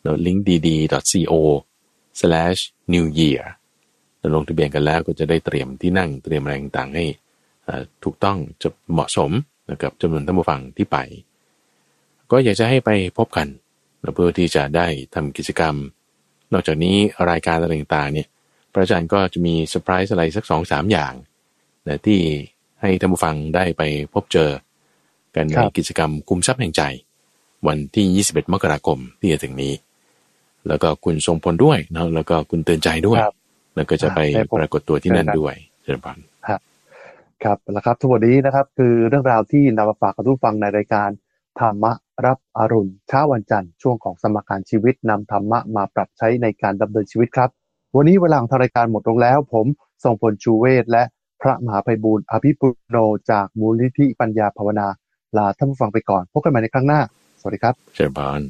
[0.05, 1.35] ล้ว linkdd.co
[2.21, 2.61] slash
[2.93, 3.43] new year
[4.19, 7.05] เราลงทะเบียนกันแล้วก็จะได้เตรียมที่นั่งเตรียมอะไรต่างๆให้
[8.05, 9.31] ถูกต้องจะเหมาะสม
[9.83, 10.99] กับจำนวนท่านผู้ฟังที่ไป
[12.31, 13.49] ก็อยากจะให้ไปพบกัน
[14.15, 15.75] เพื่อที่จะได้ทำกิจกรรม
[16.53, 16.97] นอกจากนี้
[17.31, 18.29] รายการอะไรต่างๆเนี่ย
[18.73, 21.13] พระอาจารย์ก็จะมีเซอร์ไพรส์อะไรสักสองสามอย่าง
[21.89, 22.21] นะที่
[22.81, 24.51] ให้ท่านผู้ฟังได้ไปพบเจอ
[25.35, 26.83] กันในครับกิจกรรมคุมทรัพย์แห่งใจ
[27.67, 29.73] วันที่ 21 มกราคมที่จะถึงนี้
[30.69, 33.35] แล้วก็คุณทรงพลด้วยนะแล้วก็คุณเตือนใจด้วยครับ
[33.77, 36.19] แล้วก็จะไปได้พบปรากฏตัวที่นั่นเจอกันด้วยเจริญพร
[37.45, 41.09] ครับแล้วครับทั้งหมดนี้นะครับ คือเรื่องราวที่นำมาฝากกับทุกฟังในรายการ
[41.61, 41.93] ธรรมะ
[42.27, 47.51] รับอรุณเช้าวันจันทร์ช่วงของสมการชีวิตนำธรรมะมาปรับใช้ในการดำเนินชีวิตครับ
[47.97, 49.67] วันนี้เวลาของทางรายการหมดลงแล้ว ผม
[50.05, 51.03] ทรงพลชูเวศและ
[51.43, 52.97] พระมหาไพบูลอภิปุโน
[53.31, 54.89] จากมูลนิธิปัญญาภาวนา
[55.37, 57.01] ลาท่านผู้ฟังไปก่อน พบกันใหม่ในครั้งหน้า
[57.41, 58.41] สวัสดีครับเชิญพร